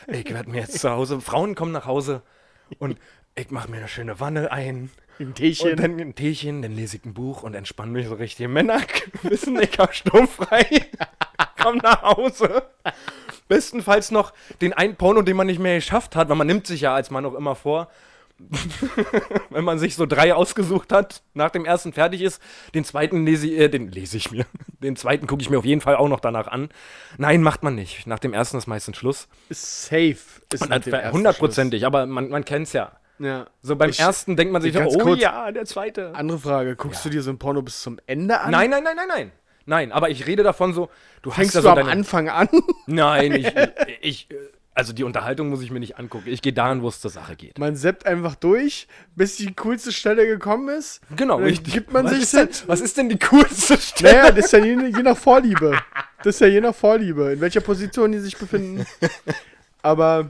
Ich 0.07 0.33
werde 0.33 0.49
mir 0.49 0.61
jetzt 0.61 0.79
zu 0.79 0.89
Hause, 0.89 1.19
Frauen 1.19 1.53
kommen 1.53 1.73
nach 1.73 1.85
Hause 1.85 2.21
und 2.79 2.97
ich 3.35 3.51
mache 3.51 3.69
mir 3.69 3.77
eine 3.77 3.89
schöne 3.89 4.21
Wanne 4.21 4.51
ein. 4.51 4.89
Im 5.19 5.33
Teechen. 5.33 5.71
Und 5.71 5.79
dann 5.79 5.99
ein 5.99 6.15
Teechen, 6.15 6.61
dann 6.61 6.73
lese 6.73 6.97
ich 6.97 7.05
ein 7.05 7.13
Buch 7.13 7.43
und 7.43 7.55
entspanne 7.55 7.91
mich 7.91 8.07
so 8.07 8.15
richtig. 8.15 8.47
Männer 8.47 8.79
wissen, 9.23 9.59
ich 9.59 9.77
hab 9.77 9.93
sturmfrei. 9.93 10.65
Komm 11.61 11.77
nach 11.77 12.03
Hause. 12.03 12.63
Bestenfalls 13.47 14.11
noch 14.11 14.31
den 14.61 14.73
einen 14.73 14.95
Porno, 14.95 15.23
den 15.23 15.35
man 15.35 15.47
nicht 15.47 15.59
mehr 15.59 15.75
geschafft 15.75 16.15
hat, 16.15 16.29
weil 16.29 16.35
man 16.35 16.47
nimmt 16.47 16.67
sich 16.67 16.81
ja 16.81 16.93
als 16.93 17.09
Mann 17.11 17.25
auch 17.25 17.33
immer 17.33 17.55
vor, 17.55 17.89
wenn 19.49 19.63
man 19.63 19.79
sich 19.79 19.95
so 19.95 20.05
drei 20.05 20.33
ausgesucht 20.33 20.91
hat, 20.91 21.21
nach 21.33 21.49
dem 21.49 21.65
ersten 21.65 21.93
fertig 21.93 22.21
ist, 22.21 22.41
den 22.73 22.83
zweiten 22.83 23.25
lese 23.25 23.47
ich, 23.47 23.59
äh, 23.59 23.67
den 23.69 23.91
lese 23.91 24.17
ich 24.17 24.31
mir. 24.31 24.45
Den 24.79 24.95
zweiten 24.95 25.25
gucke 25.25 25.41
ich 25.41 25.49
mir 25.49 25.57
auf 25.57 25.65
jeden 25.65 25.81
Fall 25.81 25.95
auch 25.95 26.07
noch 26.07 26.19
danach 26.19 26.47
an. 26.47 26.69
Nein, 27.17 27.41
macht 27.41 27.63
man 27.63 27.73
nicht. 27.73 28.05
Nach 28.05 28.19
dem 28.19 28.31
ersten 28.31 28.57
ist 28.57 28.67
meistens 28.67 28.95
Schluss. 28.97 29.27
ist 29.49 29.85
safe. 29.87 30.17
Ist 30.53 30.69
hundertprozentig, 31.11 31.83
aber 31.83 32.05
man, 32.05 32.29
man 32.29 32.45
kennt's 32.45 32.73
ja. 32.73 32.91
Ja. 33.17 33.47
So 33.63 33.75
beim 33.75 33.89
Ich- 33.89 33.99
ersten 33.99 34.35
denkt 34.35 34.53
man 34.53 34.61
sich, 34.61 34.73
ganz 34.75 34.93
oh 34.95 34.99
kurz- 34.99 35.19
ja, 35.19 35.51
der 35.51 35.65
zweite. 35.65 36.13
Andere 36.13 36.37
Frage, 36.37 36.75
guckst 36.75 37.03
du 37.03 37.09
dir 37.09 37.23
so 37.23 37.31
ein 37.31 37.39
Porno 37.39 37.63
bis 37.63 37.81
zum 37.81 37.97
Ende 38.05 38.39
an? 38.39 38.51
Nein, 38.51 38.69
nein, 38.69 38.83
nein, 38.83 38.95
nein, 38.95 39.07
nein. 39.07 39.31
Nein, 39.65 39.91
aber 39.91 40.09
ich 40.11 40.27
rede 40.27 40.43
davon 40.43 40.73
so, 40.75 40.89
du 41.23 41.31
Fängst 41.31 41.55
hast 41.55 41.55
ja 41.55 41.61
du 41.61 41.63
so 41.63 41.69
am 41.71 41.75
deine, 41.77 41.89
Anfang 41.91 42.29
an? 42.29 42.47
Nein, 42.85 43.31
ich, 43.33 43.47
ich, 44.01 44.29
also 44.77 44.93
die 44.93 45.03
Unterhaltung 45.03 45.49
muss 45.49 45.63
ich 45.63 45.71
mir 45.71 45.79
nicht 45.79 45.97
angucken. 45.97 46.25
Ich 46.27 46.43
gehe 46.43 46.53
dahin, 46.53 46.83
wo 46.83 46.87
es 46.87 47.01
zur 47.01 47.09
Sache 47.09 47.35
geht. 47.35 47.57
Man 47.57 47.75
seppt 47.75 48.05
einfach 48.05 48.35
durch, 48.35 48.87
bis 49.15 49.35
die 49.37 49.51
coolste 49.55 49.91
Stelle 49.91 50.27
gekommen 50.27 50.69
ist. 50.69 51.01
Genau, 51.15 51.37
Und 51.37 51.41
dann 51.41 51.49
richtig. 51.49 51.73
gibt 51.73 51.91
man 51.91 52.05
was 52.05 52.11
sich 52.11 52.21
ist 52.21 52.33
denn. 52.35 52.49
Was 52.67 52.81
ist 52.81 52.95
denn 52.95 53.09
die 53.09 53.17
coolste 53.17 53.79
Stelle? 53.79 54.17
Naja, 54.17 54.31
das 54.31 54.45
ist 54.45 54.51
ja 54.51 54.59
je, 54.59 54.75
je 54.95 55.01
nach 55.01 55.17
Vorliebe. 55.17 55.79
Das 56.19 56.35
ist 56.35 56.41
ja 56.41 56.47
je 56.47 56.61
nach 56.61 56.75
Vorliebe, 56.75 57.33
in 57.33 57.41
welcher 57.41 57.61
Position 57.61 58.11
die 58.11 58.19
sich 58.19 58.37
befinden. 58.37 58.85
Aber 59.81 60.29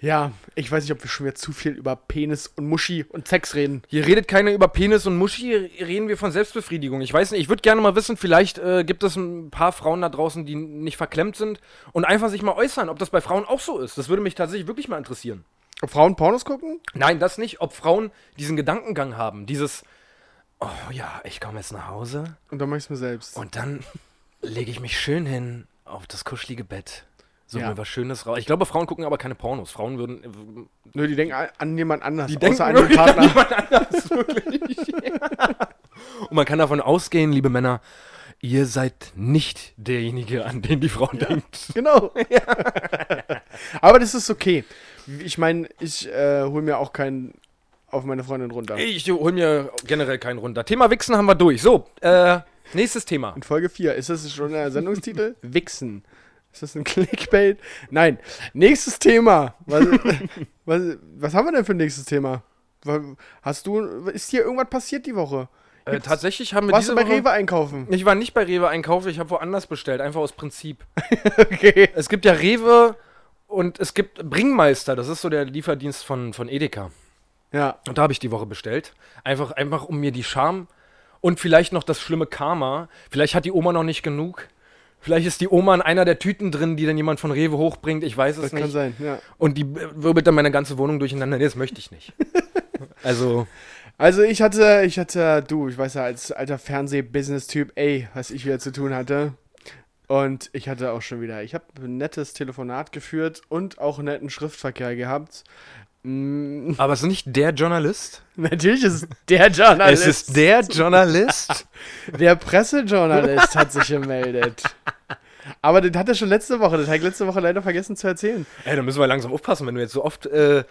ja, 0.00 0.32
ich 0.54 0.70
weiß 0.70 0.84
nicht, 0.84 0.92
ob 0.92 1.02
wir 1.02 1.08
schon 1.10 1.26
wieder 1.26 1.34
zu 1.34 1.52
viel 1.52 1.72
über 1.72 1.96
Penis 1.96 2.46
und 2.46 2.68
Muschi 2.68 3.04
und 3.08 3.26
Sex 3.26 3.54
reden. 3.54 3.82
Hier 3.88 4.06
redet 4.06 4.28
keiner 4.28 4.52
über 4.52 4.68
Penis 4.68 5.06
und 5.06 5.16
Muschi, 5.16 5.68
hier 5.76 5.86
reden 5.86 6.08
wir 6.08 6.16
von 6.16 6.30
Selbstbefriedigung. 6.30 7.00
Ich 7.00 7.12
weiß 7.12 7.32
nicht, 7.32 7.40
ich 7.40 7.48
würde 7.48 7.62
gerne 7.62 7.80
mal 7.80 7.96
wissen, 7.96 8.16
vielleicht 8.16 8.58
äh, 8.58 8.84
gibt 8.84 9.02
es 9.02 9.16
ein 9.16 9.50
paar 9.50 9.72
Frauen 9.72 10.00
da 10.02 10.08
draußen, 10.08 10.46
die 10.46 10.54
nicht 10.54 10.96
verklemmt 10.96 11.36
sind 11.36 11.60
und 11.92 12.04
einfach 12.04 12.28
sich 12.28 12.42
mal 12.42 12.54
äußern, 12.54 12.88
ob 12.88 12.98
das 12.98 13.10
bei 13.10 13.20
Frauen 13.20 13.44
auch 13.44 13.60
so 13.60 13.78
ist. 13.80 13.98
Das 13.98 14.08
würde 14.08 14.22
mich 14.22 14.34
tatsächlich 14.34 14.66
wirklich 14.68 14.88
mal 14.88 14.98
interessieren. 14.98 15.44
Ob 15.80 15.90
Frauen 15.90 16.16
Pornos 16.16 16.44
gucken? 16.44 16.80
Nein, 16.94 17.18
das 17.20 17.38
nicht. 17.38 17.60
Ob 17.60 17.72
Frauen 17.72 18.10
diesen 18.38 18.56
Gedankengang 18.56 19.16
haben, 19.16 19.46
dieses, 19.46 19.84
oh 20.60 20.66
ja, 20.92 21.20
ich 21.24 21.40
komme 21.40 21.58
jetzt 21.58 21.72
nach 21.72 21.88
Hause 21.88 22.36
Und 22.50 22.58
dann 22.60 22.68
mach 22.68 22.76
ich's 22.76 22.90
mir 22.90 22.96
selbst. 22.96 23.36
und 23.36 23.56
dann 23.56 23.84
lege 24.42 24.70
ich 24.70 24.80
mich 24.80 24.98
schön 24.98 25.26
hin 25.26 25.66
auf 25.84 26.06
das 26.06 26.24
kuschelige 26.24 26.64
Bett. 26.64 27.04
So 27.50 27.58
Ja. 27.58 27.74
was 27.78 27.88
Schönes 27.88 28.26
raus. 28.26 28.36
Ich 28.38 28.44
glaube, 28.44 28.66
Frauen 28.66 28.86
gucken 28.86 29.06
aber 29.06 29.16
keine 29.16 29.34
Pornos. 29.34 29.70
Frauen 29.70 29.96
würden. 29.98 30.22
äh, 30.22 30.28
Nö, 30.92 31.08
die 31.08 31.16
denken 31.16 31.32
an- 31.34 31.48
an 31.56 31.78
jemand 31.78 32.02
anders, 32.02 32.26
Die 32.26 32.36
denken 32.36 32.60
an 32.60 32.74
den 32.74 32.82
wirklich 32.82 32.98
an 32.98 33.06
Partner. 33.06 33.24
jemand 33.26 33.52
anders, 33.72 34.10
wirklich. 34.10 34.78
Und 36.28 36.32
man 36.32 36.44
kann 36.44 36.58
davon 36.58 36.80
ausgehen, 36.82 37.32
liebe 37.32 37.48
Männer, 37.48 37.80
ihr 38.42 38.66
seid 38.66 39.12
nicht 39.16 39.72
derjenige, 39.78 40.44
an 40.44 40.60
den 40.60 40.80
die 40.80 40.90
Frau 40.90 41.06
denkt. 41.06 41.70
Genau. 41.74 42.12
Aber 43.80 43.98
das 43.98 44.14
ist 44.14 44.28
okay. 44.30 44.64
Ich 45.24 45.38
meine, 45.38 45.68
ich 45.80 46.06
äh, 46.08 46.42
hole 46.44 46.62
mir 46.62 46.78
auch 46.78 46.92
keinen 46.92 47.32
auf 47.90 48.04
meine 48.04 48.22
Freundin 48.24 48.50
runter. 48.50 48.76
Ich 48.76 49.10
hol 49.10 49.32
mir 49.32 49.72
generell 49.86 50.18
keinen 50.18 50.38
runter. 50.38 50.64
Thema 50.64 50.90
Wichsen 50.90 51.16
haben 51.16 51.24
wir 51.26 51.34
durch. 51.34 51.62
So, 51.62 51.86
äh, 52.02 52.40
nächstes 52.74 53.06
Thema. 53.06 53.32
In 53.34 53.42
Folge 53.42 53.70
4. 53.70 53.94
Ist 53.94 54.10
das 54.10 54.30
schon 54.30 54.52
der 54.52 54.70
Sendungstitel? 54.70 55.36
Wichsen. 55.42 56.04
Ist 56.62 56.74
das 56.74 56.74
ein 56.76 56.84
Clickbait? 56.84 57.58
Nein. 57.90 58.18
Nächstes 58.52 58.98
Thema. 58.98 59.54
Was, 59.66 59.84
was, 60.64 60.82
was 61.16 61.34
haben 61.34 61.46
wir 61.46 61.52
denn 61.52 61.64
für 61.64 61.72
ein 61.74 61.76
nächstes 61.78 62.04
Thema? 62.04 62.42
Hast 63.42 63.66
du, 63.66 63.78
ist 64.08 64.30
hier 64.30 64.42
irgendwas 64.42 64.68
passiert 64.70 65.06
die 65.06 65.14
Woche? 65.14 65.48
Äh, 65.84 66.00
tatsächlich 66.00 66.54
haben 66.54 66.66
wir 66.68 66.72
Warst 66.72 66.88
diese 66.88 66.94
du 66.94 66.96
bei 67.02 67.06
Woche- 67.08 67.16
Rewe 67.18 67.30
einkaufen? 67.30 67.86
Ich 67.90 68.04
war 68.04 68.14
nicht 68.14 68.34
bei 68.34 68.44
Rewe 68.44 68.68
einkaufen, 68.68 69.08
ich 69.08 69.18
habe 69.18 69.30
woanders 69.30 69.66
bestellt, 69.66 70.00
einfach 70.00 70.20
aus 70.20 70.32
Prinzip. 70.32 70.84
Okay. 71.38 71.88
Es 71.94 72.08
gibt 72.08 72.24
ja 72.24 72.32
Rewe 72.32 72.96
und 73.46 73.78
es 73.80 73.94
gibt 73.94 74.28
Bringmeister, 74.28 74.94
das 74.96 75.08
ist 75.08 75.22
so 75.22 75.28
der 75.28 75.44
Lieferdienst 75.44 76.04
von, 76.04 76.32
von 76.34 76.48
Edeka. 76.48 76.90
Ja. 77.52 77.78
Und 77.88 77.96
da 77.98 78.02
habe 78.02 78.12
ich 78.12 78.18
die 78.18 78.30
Woche 78.30 78.46
bestellt. 78.46 78.92
Einfach, 79.24 79.52
einfach 79.52 79.84
um 79.84 79.98
mir 79.98 80.12
die 80.12 80.24
Scham 80.24 80.68
und 81.20 81.40
vielleicht 81.40 81.72
noch 81.72 81.82
das 81.82 82.00
schlimme 82.00 82.26
Karma. 82.26 82.88
Vielleicht 83.10 83.34
hat 83.34 83.44
die 83.44 83.52
Oma 83.52 83.72
noch 83.72 83.82
nicht 83.84 84.02
genug. 84.02 84.48
Vielleicht 85.00 85.26
ist 85.26 85.40
die 85.40 85.48
Oma 85.48 85.74
in 85.74 85.80
einer 85.82 86.04
der 86.04 86.18
Tüten 86.18 86.50
drin, 86.50 86.76
die 86.76 86.84
dann 86.86 86.96
jemand 86.96 87.20
von 87.20 87.30
Rewe 87.30 87.56
hochbringt. 87.56 88.02
Ich 88.04 88.16
weiß 88.16 88.36
es 88.36 88.42
Das 88.42 88.52
nicht. 88.52 88.62
kann 88.62 88.70
sein, 88.70 88.96
ja. 88.98 89.18
Und 89.38 89.56
die 89.56 89.66
wirbelt 89.74 90.26
dann 90.26 90.34
meine 90.34 90.50
ganze 90.50 90.76
Wohnung 90.78 90.98
durcheinander. 90.98 91.38
Nee, 91.38 91.44
das 91.44 91.56
möchte 91.56 91.78
ich 91.78 91.90
nicht. 91.90 92.12
also, 93.02 93.46
Also 93.96 94.22
ich 94.22 94.42
hatte, 94.42 94.82
ich 94.84 94.98
hatte, 94.98 95.42
du, 95.46 95.68
ich 95.68 95.78
weiß 95.78 95.94
ja, 95.94 96.04
als 96.04 96.32
alter 96.32 96.58
Fernseh-Business-Typ, 96.58 97.72
ey, 97.76 98.08
was 98.14 98.30
ich 98.30 98.44
wieder 98.44 98.58
zu 98.58 98.72
tun 98.72 98.94
hatte. 98.94 99.34
Und 100.08 100.48
ich 100.52 100.68
hatte 100.68 100.92
auch 100.92 101.02
schon 101.02 101.20
wieder, 101.20 101.42
ich 101.42 101.54
habe 101.54 101.64
ein 101.80 101.98
nettes 101.98 102.32
Telefonat 102.32 102.92
geführt 102.92 103.42
und 103.48 103.78
auch 103.78 103.98
einen 103.98 104.06
netten 104.06 104.30
Schriftverkehr 104.30 104.96
gehabt. 104.96 105.44
Mm, 106.08 106.74
Aber 106.78 106.94
es 106.94 107.02
ist 107.02 107.08
nicht 107.08 107.36
der 107.36 107.50
Journalist. 107.50 108.22
natürlich 108.36 108.82
ist 108.82 108.94
es 108.94 109.08
der 109.28 109.48
Journalist. 109.48 110.06
Es 110.06 110.20
ist 110.22 110.36
der 110.36 110.60
Journalist. 110.62 111.66
Der 112.18 112.34
Pressejournalist 112.34 113.54
hat 113.54 113.72
sich 113.72 113.88
gemeldet. 113.88 114.62
Aber 115.60 115.80
den 115.82 115.96
hat 115.96 116.08
er 116.08 116.14
schon 116.14 116.28
letzte 116.28 116.60
Woche, 116.60 116.78
das 116.78 116.86
habe 116.86 116.96
ich 116.96 117.02
letzte 117.02 117.26
Woche 117.26 117.40
leider 117.40 117.62
vergessen 117.62 117.94
zu 117.96 118.06
erzählen. 118.06 118.46
Ey, 118.64 118.74
da 118.76 118.82
müssen 118.82 118.98
wir 118.98 119.06
langsam 119.06 119.32
aufpassen, 119.32 119.66
wenn 119.66 119.74
du 119.74 119.80
jetzt 119.82 119.92
so 119.92 120.04
oft 120.04 120.26
äh, 120.26 120.64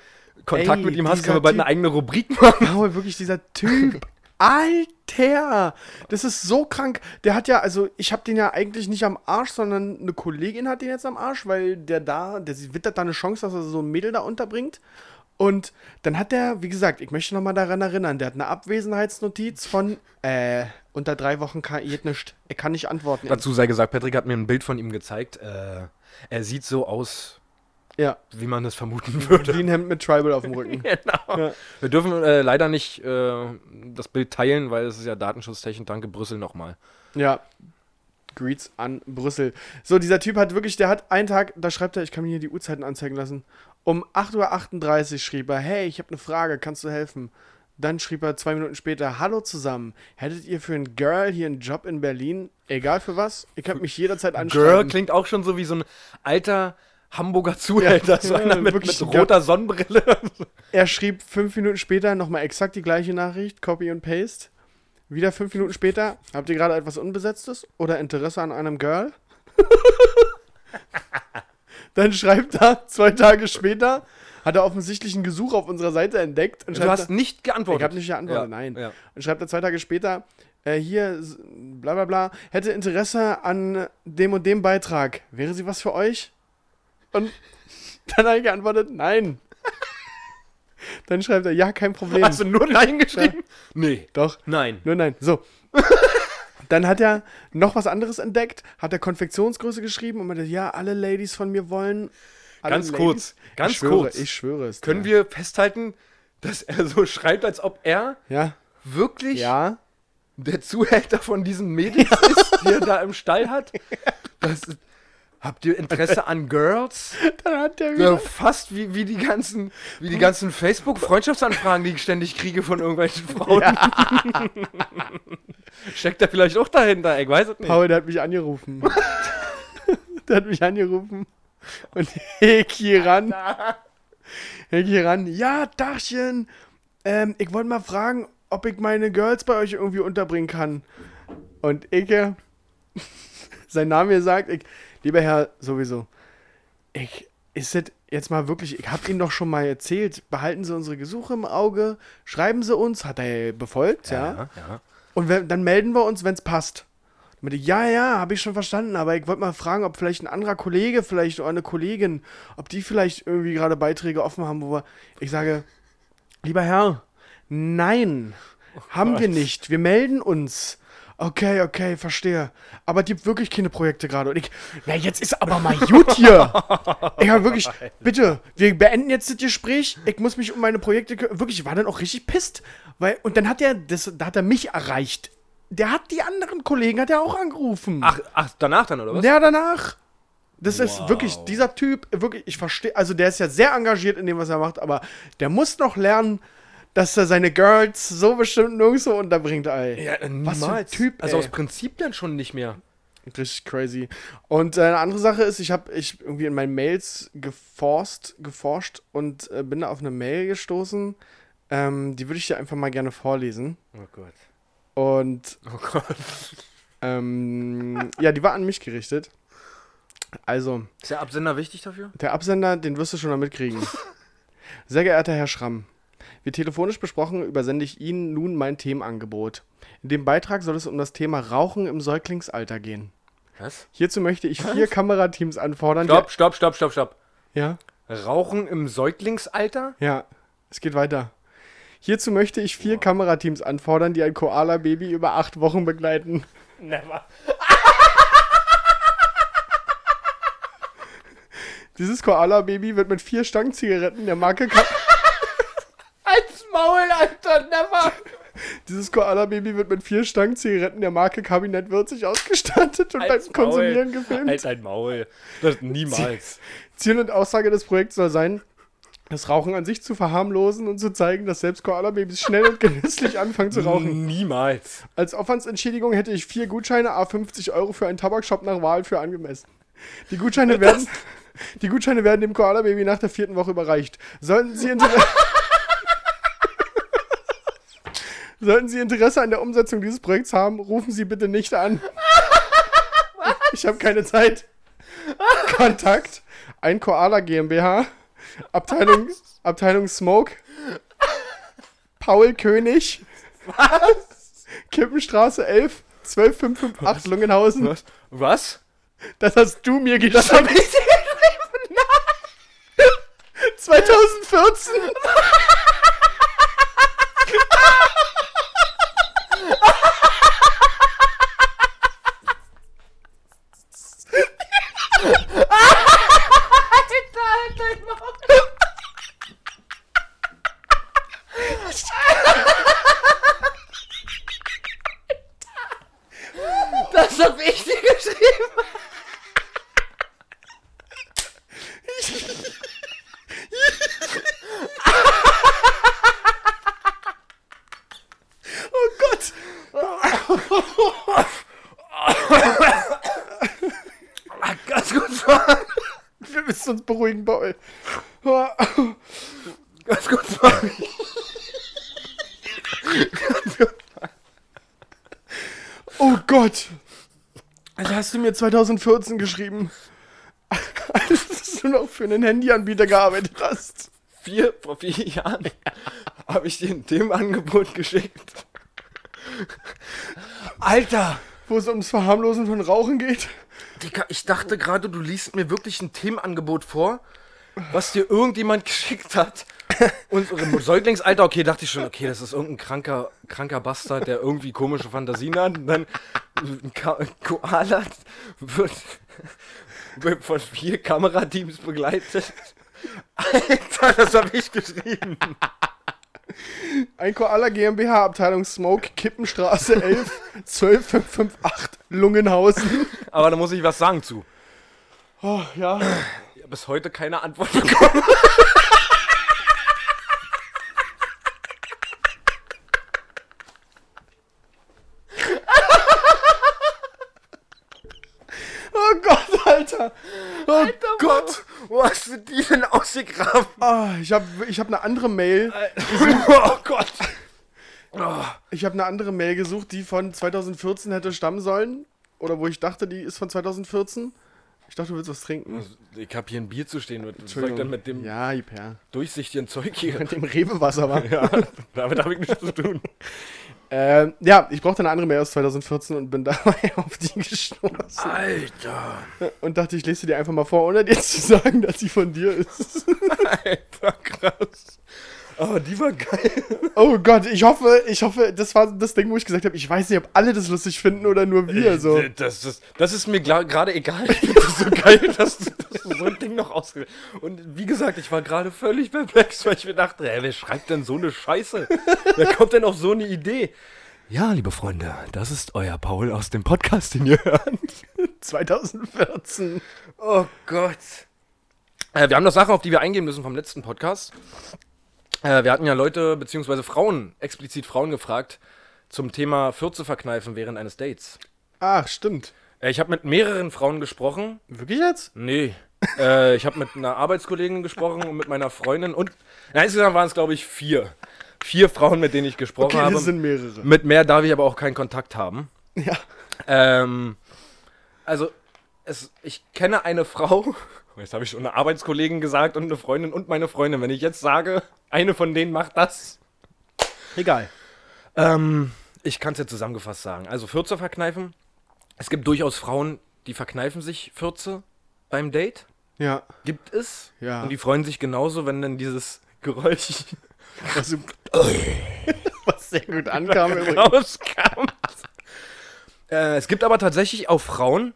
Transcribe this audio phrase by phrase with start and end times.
[0.46, 2.68] Kontakt Ey, mit ihm hast, können wir bald Typ- eine eigene Rubrik machen.
[2.74, 4.02] Paul, wirklich dieser Typ.
[4.40, 5.74] Alter,
[6.10, 7.00] das ist so krank.
[7.24, 10.68] Der hat ja, also ich habe den ja eigentlich nicht am Arsch, sondern eine Kollegin
[10.68, 13.64] hat den jetzt am Arsch, weil der da, der wittert da eine Chance, dass er
[13.64, 14.80] so ein Mädel da unterbringt.
[15.38, 15.72] Und
[16.02, 19.98] dann hat der, wie gesagt, ich möchte nochmal daran erinnern, der hat eine Abwesenheitsnotiz von,
[20.24, 22.36] äh, unter drei Wochen kann geht nicht.
[22.48, 23.28] Er kann nicht antworten.
[23.28, 25.38] Dazu sei gesagt, Patrick hat mir ein Bild von ihm gezeigt.
[25.38, 25.82] Äh,
[26.32, 27.40] er sieht so aus,
[27.98, 29.54] Ja, wie man es vermuten würde.
[29.56, 30.82] wie ein Hemd mit Tribal auf dem Rücken.
[30.84, 31.38] Genau.
[31.48, 31.52] Ja.
[31.82, 33.46] Wir dürfen äh, leider nicht äh,
[33.94, 35.86] das Bild teilen, weil es ist ja datenschutztechnisch.
[35.86, 36.78] Danke Brüssel nochmal.
[37.14, 37.42] Ja.
[38.34, 39.54] Greets an Brüssel.
[39.84, 42.30] So, dieser Typ hat wirklich, der hat einen Tag, da schreibt er, ich kann mir
[42.30, 43.44] hier die Uhrzeiten anzeigen lassen.
[43.88, 47.32] Um 8.38 Uhr schrieb er, hey, ich habe eine Frage, kannst du helfen?
[47.78, 51.62] Dann schrieb er zwei Minuten später, hallo zusammen, hättet ihr für ein Girl hier einen
[51.62, 52.50] Job in Berlin?
[52.68, 54.90] Egal für was, ihr könnt mich jederzeit Girl anschreiben.
[54.90, 55.84] klingt auch schon so wie so ein
[56.22, 56.76] alter
[57.12, 58.20] Hamburger Zuhälter.
[58.22, 60.04] so ja, einer mit, wirklich mit ein roter Sonnenbrille.
[60.74, 64.50] Er schrieb fünf Minuten später nochmal exakt die gleiche Nachricht, Copy und Paste.
[65.08, 69.14] Wieder fünf Minuten später, habt ihr gerade etwas Unbesetztes oder Interesse an einem Girl?
[71.98, 74.06] Dann schreibt er, zwei Tage später,
[74.46, 76.68] hat er offensichtlich ein Gesuch auf unserer Seite entdeckt.
[76.68, 77.82] Und Du hast er, nicht geantwortet.
[77.82, 78.76] ich habe nicht geantwortet, Ja, nein.
[78.78, 78.92] ja.
[79.16, 80.24] Und schreibt er zwei Tage später,
[80.64, 81.20] äh, hier,
[81.82, 85.22] bla bla bla, hätte Interesse an dem und dem Beitrag.
[85.32, 86.32] Wäre sie was für euch?
[87.14, 87.32] Und
[88.16, 89.40] dann habe ich geantwortet, nein.
[91.08, 92.24] Dann schreibt er, ja, kein Problem.
[92.24, 93.44] Hast du nur Nein geschrieben?
[93.74, 94.08] Nee.
[94.14, 94.38] Doch.
[94.46, 94.80] Nein.
[94.84, 95.16] Nur nein.
[95.20, 95.44] So.
[96.70, 100.94] Dann hat er noch was anderes entdeckt, hat er Konfektionsgröße geschrieben und meinte, ja, alle
[100.94, 102.10] Ladies von mir wollen.
[102.64, 104.16] Ganz kurz, ganz ich schwöre, kurz.
[104.18, 104.82] Ich schwöre es.
[104.82, 105.94] Können wir festhalten,
[106.42, 108.54] dass er so schreibt, als ob er Ja.
[108.84, 109.78] wirklich Ja.
[110.36, 113.72] der Zuhälter von diesen Mädels ist, die er da im Stall hat?
[114.40, 114.78] Das ist,
[115.40, 117.16] habt ihr Interesse an Girls?
[117.44, 118.20] Dann hat er Ja, wieder.
[118.20, 123.28] fast wie, wie die ganzen, wie die ganzen Facebook-Freundschaftsanfragen, die ich ständig kriege von irgendwelchen
[123.28, 123.64] Frauen.
[125.96, 127.20] Steckt er vielleicht auch dahinter?
[127.20, 127.68] Ich weiß es nicht.
[127.68, 128.82] Paul, der hat mich angerufen.
[130.28, 131.28] der hat mich angerufen.
[131.94, 133.34] Und ich hier ran.
[134.72, 135.28] Ich hier ran.
[135.28, 136.50] Ja, Dachchen.
[137.06, 140.82] Ähm, ich wollte mal fragen, ob ich meine Girls bei euch irgendwie unterbringen kann.
[141.62, 142.34] Und ich, äh,
[143.68, 144.62] sein Name sagt, ich,
[145.04, 146.08] lieber Herr, sowieso,
[146.94, 150.76] ich, ist das jetzt mal wirklich, ich habe Ihnen doch schon mal erzählt, behalten Sie
[150.76, 154.34] unsere Gesuche im Auge, schreiben Sie uns, hat er befolgt, ja.
[154.34, 154.82] ja, ja.
[155.14, 156.86] Und wenn, dann melden wir uns, wenn es passt.
[157.42, 160.28] Meinte, ja, ja, habe ich schon verstanden, aber ich wollte mal fragen, ob vielleicht ein
[160.28, 162.24] anderer Kollege, vielleicht oder eine Kollegin,
[162.56, 164.84] ob die vielleicht irgendwie gerade Beiträge offen haben, wo wir.
[165.20, 165.64] Ich sage,
[166.44, 167.04] lieber Herr,
[167.48, 168.34] nein,
[168.90, 169.70] haben wir nicht.
[169.70, 170.80] Wir melden uns.
[171.20, 172.52] Okay, okay, verstehe.
[172.86, 174.30] Aber es gibt wirklich keine Projekte gerade.
[174.30, 174.52] Und ich,
[174.86, 176.54] na, jetzt ist aber mal gut hier.
[177.20, 177.68] ich habe wirklich,
[178.00, 179.98] bitte, wir beenden jetzt das Gespräch.
[180.06, 182.62] Ich muss mich um meine Projekte kü- Wirklich, ich war dann auch richtig pisst.
[183.00, 185.32] Weil, und dann hat er, das, da hat er mich erreicht.
[185.72, 188.02] Der hat die anderen Kollegen, hat er auch angerufen.
[188.04, 189.26] Ach, ach, danach dann, oder was?
[189.26, 189.98] Ja, danach.
[190.60, 191.10] Das ist Wow.
[191.10, 194.50] wirklich, dieser Typ, wirklich, ich verstehe, also der ist ja sehr engagiert in dem, was
[194.50, 195.02] er macht, aber
[195.40, 196.40] der muss noch lernen,
[196.98, 200.04] dass er seine Girls so bestimmt nirgendwo unterbringt, ey.
[200.04, 200.90] Ja, äh, Was für ein niemals.
[200.92, 201.44] Typ, Also ey.
[201.44, 202.78] aus Prinzip dann schon nicht mehr.
[203.38, 204.10] Richtig crazy.
[204.48, 209.04] Und äh, eine andere Sache ist, ich habe ich irgendwie in meinen Mails geforst, geforscht
[209.12, 211.14] und äh, bin da auf eine Mail gestoßen.
[211.70, 213.78] Ähm, die würde ich dir einfach mal gerne vorlesen.
[213.94, 214.34] Oh Gott.
[214.96, 216.16] Und Oh Gott.
[217.04, 219.30] ähm, ja, die war an mich gerichtet.
[220.48, 222.12] Also, Ist der Absender wichtig dafür?
[222.20, 223.86] Der Absender, den wirst du schon noch mitkriegen.
[224.88, 225.86] Sehr geehrter Herr Schramm,
[226.44, 229.64] wie telefonisch besprochen, übersende ich Ihnen nun mein Themenangebot.
[230.04, 233.12] In dem Beitrag soll es um das Thema Rauchen im Säuglingsalter gehen.
[233.60, 233.88] Was?
[233.92, 236.06] Hierzu möchte ich vier Kamerateams anfordern.
[236.06, 237.16] Stopp, stopp, stopp, stopp, stopp.
[237.54, 237.78] Ja,
[238.10, 239.96] Rauchen im Säuglingsalter?
[240.00, 240.26] ja,
[240.70, 241.32] es geht weiter.
[242.00, 246.44] Hierzu möchte ich vier Kamerateams anfordern, die ein Koala-Baby über acht Wochen begleiten.
[246.80, 247.26] Never.
[251.98, 254.84] Dieses Koala-Baby wird mit vier Stangen Zigaretten der Marke Ka
[256.78, 258.12] Maul, Alter, never.
[258.88, 263.54] Dieses Koala-Baby wird mit vier Stangen Zigaretten der Marke Kabinett Würzig ausgestattet und Als beim
[263.54, 264.50] Konsumieren gefilmt.
[264.50, 265.28] Als ein Maul.
[265.62, 266.60] Das niemals.
[266.96, 268.62] Ziel und Aussage des Projekts soll sein,
[269.30, 273.40] das Rauchen an sich zu verharmlosen und zu zeigen, dass selbst Koala-Babys schnell und genüsslich
[273.40, 274.26] anfangen zu rauchen.
[274.26, 275.04] Niemals.
[275.16, 279.20] Als Aufwandsentschädigung hätte ich vier Gutscheine, a 50 Euro für einen Tabakshop nach Wahl für
[279.20, 279.68] angemessen.
[280.30, 281.08] Die Gutscheine werden,
[281.82, 284.20] die Gutscheine werden dem Koala-Baby nach der vierten Woche überreicht.
[284.42, 285.10] Sollten Sie, Inter
[288.60, 292.02] Sollten Sie Interesse an der Umsetzung dieses Projekts haben, rufen Sie bitte nicht an.
[293.72, 294.66] Ich habe keine Zeit.
[295.76, 296.42] Kontakt.
[296.82, 298.06] Ein Koala GmbH.
[298.72, 299.30] Abteilung,
[299.64, 300.54] Abteilung Smoke.
[302.20, 303.24] Paul König.
[303.66, 304.66] Was?
[304.92, 307.88] Kippenstraße 11, 12558 Lungenhausen.
[307.88, 308.04] Was?
[308.32, 308.80] Was?
[309.40, 310.82] Das hast du mir Das hab geschickt.
[310.82, 311.96] ich dir geschrieben.
[312.98, 313.08] Nein.
[313.78, 314.94] 2014.
[325.70, 325.70] Alter,
[326.92, 327.87] halt dein Maul.
[337.12, 338.72] Das hab ich dir geschrieben.
[348.92, 349.54] Oh Gott.
[354.88, 355.86] Ganz kurz mal.
[356.40, 357.76] Wir müssen uns beruhigen, Paul.
[360.06, 360.92] Ganz kurz mal.
[366.20, 366.88] Oh Gott.
[367.96, 369.92] Also hast du mir 2014 geschrieben,
[371.14, 374.12] als du noch für einen Handyanbieter gearbeitet hast.
[374.42, 375.70] Vier, vor vier Jahren
[376.48, 378.66] habe ich dir ein Themenangebot geschickt.
[380.80, 381.40] Alter!
[381.68, 383.50] Wo es ums Verharmlosen von Rauchen geht.
[384.04, 387.20] Digga, ich dachte gerade, du liest mir wirklich ein Themenangebot vor,
[387.92, 389.66] was dir irgendjemand geschickt hat.
[390.30, 394.72] Unsere Säuglingsalter, okay, dachte ich schon, okay, das ist irgendein kranker, kranker Bastard, der irgendwie
[394.72, 395.78] komische Fantasien hat.
[395.78, 396.06] Und dann
[396.56, 398.04] ein Ka Koala
[398.60, 398.92] wird
[400.42, 402.54] von vier Kamerateams begleitet.
[403.36, 405.38] Alter, das habe ich geschrieben.
[407.18, 410.32] Ein Koala GmbH, Abteilung Smoke, Kippenstraße 11,
[410.66, 413.06] 12558 Lungenhausen.
[413.32, 414.46] Aber da muss ich was sagen zu.
[415.42, 416.00] Oh, ja.
[416.56, 418.24] Ich habe bis heute keine Antwort bekommen.
[428.94, 430.12] Oh Gott, Alter.
[430.68, 430.86] Oh
[431.20, 431.64] Gott.
[431.88, 433.68] Wo hast du die denn ausgegraben?
[433.80, 435.72] Ah, ich habe ich hab eine andere Mail.
[436.48, 437.12] Oh Gott.
[438.72, 442.06] Ich habe eine andere Mail gesucht, die von 2014 hätte stammen sollen.
[442.40, 444.34] Oder wo ich dachte, die ist von 2014.
[444.90, 445.84] Ich dachte, du willst was trinken.
[446.16, 447.26] Ich habe hier ein Bier zu stehen.
[447.26, 448.54] Was soll ich denn mit dem Ja,
[449.12, 450.18] durchsichtigen Zeug hier?
[450.20, 451.24] Mit dem Rewe-Wasser war.
[451.32, 451.50] Ja,
[451.94, 453.02] damit habe ich nichts zu tun.
[453.90, 458.30] Ähm, ja, ich brauchte eine andere Mail aus 2014 und bin dabei auf die gestoßen.
[458.30, 459.20] Alter.
[459.62, 462.10] Und dachte, ich lese sie dir einfach mal vor, ohne dir zu sagen, dass sie
[462.10, 463.06] von dir ist.
[463.64, 465.00] Alter, krass.
[465.60, 466.52] Oh, die war geil.
[467.00, 469.88] Oh Gott, ich hoffe, ich hoffe, das war das Ding, wo ich gesagt habe, ich
[469.88, 472.00] weiß nicht, ob alle das lustig finden oder nur wir.
[472.00, 472.18] So.
[472.18, 474.28] Äh, Das, das, das ist mir gerade egal.
[474.32, 477.06] Ich das so geil, dass, du- dass du so ein Ding noch ausge...
[477.42, 480.90] Und wie gesagt, ich war gerade völlig perplex, weil ich mir dachte, ey, wer schreibt
[480.90, 481.88] denn so eine Scheiße?
[482.36, 483.72] Wer kommt denn auf so eine Idee?
[484.30, 487.70] Ja, liebe Freunde, das ist euer Paul aus dem Podcast, den ihr hört.
[488.42, 489.82] 2014.
[490.18, 490.98] Oh Gott.
[492.14, 494.32] Äh, wir haben noch Sachen, auf die wir eingehen müssen vom letzten Podcast.
[495.44, 498.60] Äh, wir hatten ja Leute, beziehungsweise Frauen, explizit Frauen gefragt,
[499.10, 501.40] zum Thema Fürze verkneifen während eines Dates.
[501.80, 502.54] Ah, stimmt.
[502.80, 504.60] Äh, ich habe mit mehreren Frauen gesprochen.
[504.68, 505.36] Wirklich jetzt?
[505.36, 505.76] Nee.
[506.20, 509.32] äh, ich habe mit einer Arbeitskollegin gesprochen und mit meiner Freundin und
[509.74, 511.14] na, insgesamt waren es, glaube ich, vier.
[511.64, 513.14] Vier Frauen, mit denen ich gesprochen Okay, habe.
[513.16, 513.82] das sind mehrere.
[513.84, 515.70] Mit mehr darf ich aber auch keinen Kontakt haben.
[515.96, 516.16] Ja.
[516.68, 517.36] Ähm,
[518.26, 518.52] also,
[519.06, 520.76] es, ich kenne eine Frau,
[521.22, 524.02] jetzt habe ich schon eine Arbeitskollegin gesagt und eine Freundin und meine Freundin.
[524.02, 526.40] Wenn ich jetzt sage, eine von denen macht das.
[527.36, 527.70] Egal.
[528.36, 528.92] Ähm,
[529.24, 530.48] ich kann es jetzt zusammengefasst sagen.
[530.48, 531.54] Also, Fürze verkneifen.
[532.18, 534.84] Es gibt durchaus Frauen, die verkneifen sich Fürze
[535.30, 535.86] beim Date.
[536.18, 536.44] Ja.
[536.66, 537.32] Gibt es.
[537.40, 537.64] Ja.
[537.64, 540.26] Und die freuen sich genauso, wenn dann dieses Geräusch
[540.96, 541.16] Was,
[542.66, 544.86] was sehr gut ankam rauskam.
[546.30, 548.14] äh, es gibt aber tatsächlich auch Frauen,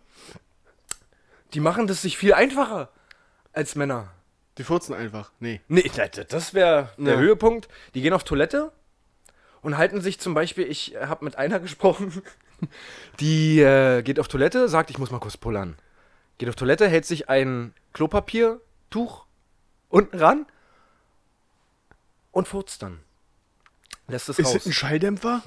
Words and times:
die 1.54 1.60
machen 1.60 1.88
das 1.88 2.02
sich 2.02 2.18
viel 2.18 2.34
einfacher 2.34 2.90
als 3.54 3.76
Männer. 3.76 4.10
Die 4.58 4.64
furzen 4.64 4.94
einfach. 4.94 5.32
Nee. 5.40 5.62
Nee, 5.68 5.90
das- 5.96 6.28
das 6.28 6.54
wäre 6.54 6.90
der 6.98 7.14
Ja. 7.16 7.20
Höhepunkt. 7.20 7.68
Die 7.94 8.02
gehen 8.02 8.14
auf 8.14 8.24
Toilette 8.24 8.72
und 9.62 9.78
halten 9.78 10.02
sich 10.02 10.20
zum 10.20 10.34
Beispiel, 10.34 10.66
ich 10.70 10.96
habe 11.00 11.26
mit 11.26 11.38
einer 11.38 11.60
gesprochen, 11.62 12.22
die 13.20 13.60
äh, 13.62 14.02
geht 14.04 14.20
auf 14.20 14.28
Toilette, 14.28 14.68
sagt, 14.70 14.90
ich 14.90 14.98
muss 14.98 15.12
mal 15.12 15.20
kurz 15.20 15.38
pullern. 15.38 15.78
Geht 16.38 16.50
auf 16.50 16.56
Toilette, 16.56 16.88
hält 16.88 17.06
sich 17.06 17.30
ein 17.30 17.74
Klopapiertuch 17.94 19.26
unten 19.90 20.18
ran 20.18 20.46
und 22.32 22.48
furzt 22.48 22.82
dann. 22.82 23.00
Lässt 24.08 24.30
es 24.30 24.40
Ist 24.40 24.46
raus. 24.48 24.54
das 24.54 24.66
ein 24.66 24.74
Schalldämpfer? 24.74 25.42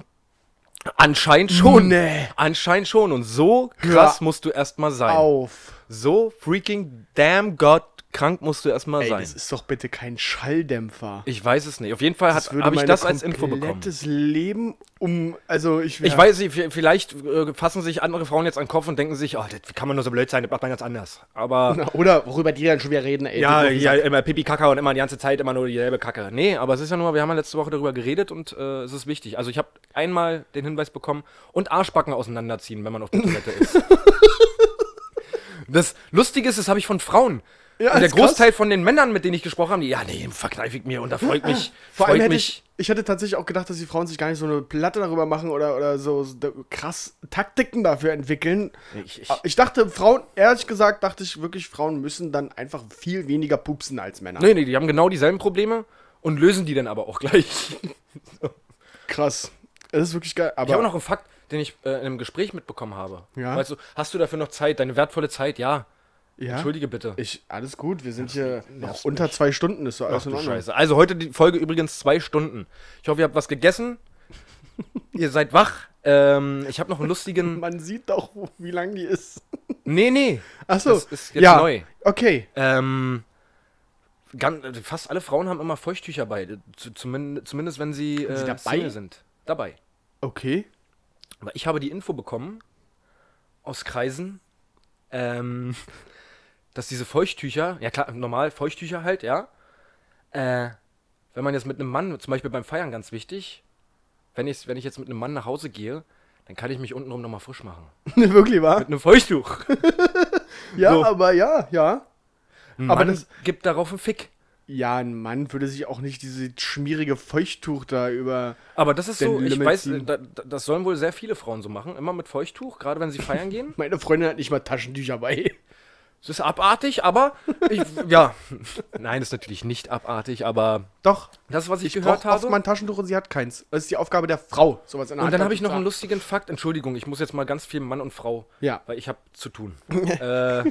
Anscheinend 0.97 1.51
schon. 1.53 1.88
Nee. 1.88 2.29
Anscheinend 2.37 2.88
schon. 2.88 3.12
Und 3.12 3.25
so 3.25 3.71
krass 3.79 4.21
musst 4.21 4.45
du 4.45 4.51
erstmal 4.51 4.90
sein. 4.90 5.17
Auf. 5.17 5.73
So 5.88 6.33
freaking 6.40 7.07
damn 7.14 7.57
God 7.57 7.83
krank 8.14 8.40
musst 8.40 8.64
du 8.64 8.70
erstmal 8.70 9.03
Ey, 9.03 9.09
sein. 9.11 9.20
das 9.20 9.35
ist 9.35 9.53
doch 9.53 9.62
bitte 9.62 9.90
kein 9.90 10.16
Schalldämpfer. 10.16 11.23
Ich 11.27 11.44
weiß 11.44 11.66
es 11.66 11.81
nicht. 11.81 11.92
Auf 11.92 12.01
jeden 12.01 12.14
Fall 12.14 12.33
habe 12.33 12.77
ich 12.77 12.85
das 12.85 13.05
als 13.05 13.23
Info 13.23 13.47
bekommen. 13.47 13.61
komplettes 13.61 14.07
Leben 14.07 14.77
um, 15.01 15.37
also 15.49 15.81
ich 15.81 16.03
Ich 16.03 16.16
weiß 16.16 16.38
nicht, 16.38 16.73
vielleicht 16.73 17.12
äh, 17.12 17.53
fassen 17.53 17.83
sich 17.83 18.03
andere 18.03 18.25
Frauen 18.25 18.47
jetzt 18.47 18.57
an 18.57 18.64
den 18.64 18.68
Kopf 18.68 18.88
und 18.88 18.99
denken 18.99 19.16
sich, 19.16 19.37
oh, 19.37 19.44
das 19.51 19.75
kann 19.75 19.88
man 19.88 19.97
nur 19.97 20.05
so 20.05 20.11
blöd 20.11 20.31
sein, 20.31 20.42
das 20.42 20.51
macht 20.51 20.62
man 20.62 20.70
ganz 20.70 20.81
anders. 20.81 21.20
Aber 21.35 21.75
Na, 21.77 21.88
Oder 21.92 22.25
worüber 22.27 22.53
die 22.53 22.64
dann 22.64 22.81
schon 22.81 22.90
wieder 22.90 23.05
reden, 23.05 23.27
ey. 23.27 23.40
ja, 23.40 23.68
ja, 23.68 23.92
immer 23.94 24.23
Pipi 24.23 24.44
Kaka 24.44 24.68
und 24.68 24.79
immer 24.79 24.94
die 24.94 24.99
ganze 25.01 25.18
Zeit 25.18 25.40
immer 25.40 25.53
nur 25.53 25.66
dieselbe 25.66 25.99
Kacke. 25.99 26.31
Nee, 26.33 26.57
aber 26.57 26.75
es 26.75 26.81
ist 26.81 26.90
ja 26.90 26.97
nur, 26.97 27.12
wir 27.12 27.20
haben 27.20 27.29
ja 27.29 27.35
letzte 27.35 27.59
Woche 27.59 27.70
darüber 27.70 27.92
geredet 27.92 28.31
und 28.31 28.57
äh, 28.57 28.83
es 28.85 28.92
ist 28.92 29.07
wichtig. 29.07 29.37
Also 29.37 29.51
ich 29.51 29.59
habe 29.59 29.68
einmal 29.92 30.47
den 30.55 30.64
Hinweis 30.64 30.88
bekommen 30.88 31.25
und 31.53 31.70
Arschbacken 31.73 32.14
auseinanderziehen, 32.14 32.85
wenn 32.85 32.92
man 32.92 33.03
auf 33.03 33.11
der 33.11 33.23
Toilette 33.23 33.51
ist. 33.51 33.75
Das 35.75 35.95
Lustige 36.11 36.49
ist, 36.49 36.59
das 36.59 36.69
habe 36.69 36.79
ich 36.79 36.87
von 36.87 37.01
Frauen. 37.01 37.43
Ja, 37.79 37.93
und 37.93 37.99
der 37.99 38.07
ist 38.07 38.15
krass. 38.15 38.29
Großteil 38.29 38.53
von 38.53 38.71
den 38.71 38.85
Männern, 38.85 39.13
mit 39.13 39.25
denen 39.25 39.35
ich 39.35 39.43
gesprochen 39.43 39.73
habe, 39.73 39.83
die, 39.83 39.89
ja, 39.89 40.03
nee, 40.05 40.29
verkneife 40.31 40.77
ich 40.77 40.85
mir 40.85 41.03
und 41.03 41.11
da 41.11 41.19
freut 41.19 41.45
mich, 41.45 41.73
Vor 41.93 42.07
allem 42.07 42.21
hätte 42.21 42.33
mich. 42.35 42.63
ich, 42.77 42.83
ich 42.83 42.89
hätte 42.89 43.03
tatsächlich 43.03 43.35
auch 43.37 43.45
gedacht, 43.47 43.69
dass 43.69 43.79
die 43.79 43.87
Frauen 43.87 44.07
sich 44.07 44.17
gar 44.17 44.31
nicht 44.31 44.39
so 44.39 44.45
eine 44.47 44.63
Platte 44.63 45.01
darüber 45.01 45.27
machen 45.27 45.51
oder, 45.51 45.77
oder 45.77 45.99
so, 45.99 46.23
so 46.23 46.37
krass 46.71 47.17
Taktiken 47.31 47.83
dafür 47.83 48.13
entwickeln. 48.13 48.71
Ich- 49.05 49.23
ich- 49.23 49.29
Ich 49.43 49.57
dachte, 49.57 49.89
Frauen, 49.91 50.23
ehrlich 50.37 50.69
gesagt, 50.69 51.03
dachte 51.03 51.25
ich 51.25 51.43
wirklich, 51.43 51.69
Frauen 51.69 52.01
müssen 52.01 52.31
dann 52.31 52.53
einfach 52.53 52.85
viel 52.97 53.27
weniger 53.27 53.57
pupsen 53.57 53.99
als 53.99 54.21
Männer. 54.21 54.39
Nee, 54.41 54.55
nee, 54.55 54.65
die 54.65 54.77
haben 54.77 54.87
genau 54.87 55.09
dieselben 55.09 55.39
Probleme 55.39 55.85
und 56.21 56.39
lösen 56.39 56.67
die 56.67 56.75
dann 56.75 56.87
aber 56.87 57.09
auch 57.09 57.19
gleich. 57.19 57.77
Krass. 59.09 59.51
Das 59.91 60.09
ist 60.09 60.15
wirklich 60.15 60.35
geil. 60.35 60.53
Aber 60.57 60.69
Ich 60.69 60.73
habe 60.73 60.83
noch 60.83 60.93
einen 60.93 61.01
Fakt, 61.01 61.29
den 61.55 61.61
ich 61.61 61.77
äh, 61.85 61.90
in 61.90 62.01
einem 62.01 62.19
Gespräch 62.19 62.53
mitbekommen 62.53 62.95
habe. 62.95 63.23
Ja? 63.37 63.57
Weißt 63.57 63.71
du, 63.71 63.77
hast 63.95 64.12
du 64.12 64.19
dafür 64.19 64.38
noch 64.38 64.49
Zeit, 64.49 64.81
deine 64.81 64.97
wertvolle 64.97 65.29
Zeit? 65.29 65.59
Ja. 65.59 65.87
ja, 66.37 66.55
Entschuldige 66.55 66.88
bitte. 66.88 67.14
ich, 67.17 67.43
alles 67.49 67.77
gut, 67.77 68.05
wir 68.05 68.12
sind 68.12 68.33
hier 68.33 68.62
noch 68.71 69.05
unter 69.05 69.31
zwei 69.31 69.53
Stunden, 69.53 69.87
ist 69.87 69.99
so 69.99 70.07
Ach 70.07 70.11
alles 70.11 70.25
du 70.25 70.31
in 70.31 70.37
Ordnung. 70.37 70.55
Scheiße. 70.55 70.75
Also 70.75 70.97
heute 70.97 71.17
die 71.17 71.31
Folge 71.31 71.59
übrigens 71.59 71.99
zwei 71.99 72.21
Stunden. 72.21 72.67
Ich 73.03 73.09
hoffe, 73.09 73.21
ihr 73.21 73.25
habt 73.25 73.35
was 73.35 73.49
gegessen. 73.49 73.99
ihr 75.12 75.31
seid 75.31 75.53
wach. 75.53 75.87
Ähm, 76.03 76.67
ich 76.69 76.81
habe 76.81 76.90
noch 76.90 76.99
einen 76.99 77.09
lustigen. 77.09 77.61
Man 77.61 77.79
sieht 77.79 78.11
doch, 78.11 78.31
wie 78.59 78.71
lang 78.71 78.95
die 78.95 79.05
ist. 79.05 79.43
Nee, 79.85 80.11
nee. 80.11 80.40
Achso, 80.67 80.95
Das 80.95 81.05
ist 81.07 81.35
jetzt 81.35 81.43
ja, 81.43 81.57
neu. 81.57 81.83
okay. 82.03 82.49
Ähm, 82.57 83.25
ganz, 84.37 84.64
fast 84.83 85.11
alle 85.11 85.21
Frauen 85.21 85.49
haben 85.49 85.61
immer 85.61 85.77
Feuchttücher 85.77 86.27
bei. 86.27 86.49
Zu, 86.77 86.93
zumindest, 86.93 87.49
zumindest 87.49 87.79
wenn 87.79 87.93
sie, 87.93 88.25
äh, 88.25 88.37
sie 88.37 88.45
dabei? 88.45 88.88
Sind. 88.88 89.23
Dabei. 89.47 89.77
Okay. 90.21 90.64
Aber 91.44 91.54
ich 91.54 91.66
habe 91.66 91.78
die 91.80 91.90
Info 91.90 92.14
bekommen 92.14 92.61
aus 93.62 93.85
Kreisen, 93.85 94.40
ähm, 95.11 95.74
dass 96.74 96.88
diese 96.88 97.04
Feuchttücher, 97.04 97.76
ja 97.80 97.90
klar, 97.90 98.11
normal 98.12 98.50
Feuchttücher 98.50 99.02
halt, 99.04 99.22
ja. 99.22 99.48
Äh, 100.30 100.70
wenn 101.35 101.44
man 101.44 101.52
jetzt 101.52 101.66
mit 101.66 101.78
einem 101.78 101.90
Mann, 101.90 102.18
zum 102.18 102.30
Beispiel 102.30 102.50
beim 102.50 102.64
Feiern 102.64 102.90
ganz 102.90 103.12
wichtig, 103.12 103.62
wenn 104.35 104.46
ich, 104.46 104.66
wenn 104.66 104.76
ich 104.78 104.85
jetzt 104.85 104.98
mit 104.98 105.09
einem 105.09 105.18
Mann 105.18 105.33
nach 105.35 105.44
Hause 105.44 105.68
gehe, 105.68 106.02
dann 106.46 106.57
kann 106.57 106.70
ich 106.70 106.78
mich 106.78 106.94
untenrum 106.94 107.20
nochmal 107.20 107.40
frisch 107.40 107.62
machen. 107.62 107.85
Wirklich 108.16 108.62
wahr? 108.62 108.78
Mit 108.80 108.88
einem 108.88 109.00
Feuchttuch. 109.00 109.59
Ja, 110.76 110.92
So. 110.92 111.04
aber 111.04 111.33
ja, 111.33 111.68
ja. 111.72 112.07
Ein 112.78 112.90
Aber 112.90 113.04
Mann 113.04 113.09
das- 113.14 113.26
gibt 113.44 113.66
darauf 113.66 113.90
einen 113.90 113.98
Fick. 113.98 114.30
Ja, 114.66 114.96
ein 114.96 115.14
Mann 115.20 115.53
würde 115.53 115.68
sich 115.68 115.87
auch 115.87 116.00
nicht 116.00 116.22
diese 116.22 116.50
schmierige 116.59 117.16
Feuchttuch 117.16 117.85
da 117.85 118.09
über. 118.09 118.57
Aber 118.77 118.94
das 118.94 119.09
ist 119.09 119.18
so, 119.18 119.38
ich 119.40 119.50
Lümmel 119.50 119.66
weiß, 119.66 119.83
ziehen. 119.83 120.07
da, 120.07 120.16
da- 120.16 120.42
das 120.44 120.64
sollen 120.64 120.85
wohl 120.87 120.96
sehr 120.96 121.12
viele 121.12 121.35
Frauen 121.35 121.61
so 121.62 121.68
machen, 121.68 121.96
immer 121.96 122.12
mit 122.14 122.29
Feuchttuch, 122.29 122.79
gerade 122.79 122.98
wenn 123.00 123.11
sie 123.11 123.18
feiern 123.18 123.50
gehen. 123.50 123.74
Meine 123.77 123.98
Freundin 123.98 124.29
hat 124.31 124.37
nicht 124.38 124.50
mal 124.50 124.61
Taschentücher 124.61 125.18
bei. 125.18 125.53
Es 126.22 126.31
ist 126.31 126.40
abartig, 126.40 127.05
aber 127.05 127.35
ich, 127.68 127.83
ja, 128.09 128.35
nein, 128.98 129.20
ist 129.20 129.33
natürlich 129.33 129.62
nicht 129.62 129.90
abartig, 129.90 130.46
aber 130.46 130.85
Doch. 131.03 131.29
das, 131.50 131.68
was 131.68 131.81
ich, 131.81 131.94
Ich 131.94 132.03
gehört 132.03 132.24
habe. 132.24 132.48
mal 132.48 132.57
ein 132.57 132.62
Taschentuch 132.64 132.96
und 132.96 133.05
sie 133.05 133.14
hat 133.14 133.29
keins. 133.29 133.66
Das 133.70 133.83
ist 133.83 133.90
die 133.90 133.98
Aufgabe 133.98 134.27
der 134.27 134.38
Frau, 134.38 134.81
sowas 134.87 135.11
in 135.11 135.18
der 135.18 135.27
Und 135.27 135.33
dann 135.33 135.40
Hand 135.40 135.44
habe 135.44 135.53
ich 135.53 135.61
noch 135.61 135.72
einen 135.72 135.85
lustigen 135.85 136.22
Fakt. 136.22 136.48
Entschuldigung, 136.48 136.96
ich 136.96 137.07
muss 137.07 137.20
jetzt 137.20 137.35
mal 137.35 137.44
ganz 137.44 137.66
viel 137.66 137.81
Mann 137.81 138.00
und 138.00 138.11
Frau, 138.14 138.46
Ja. 138.61 138.81
weil 138.87 138.96
ich 138.96 139.07
habe 139.09 139.18
zu 139.35 139.50
tun. 139.50 139.74
äh, 139.90 140.64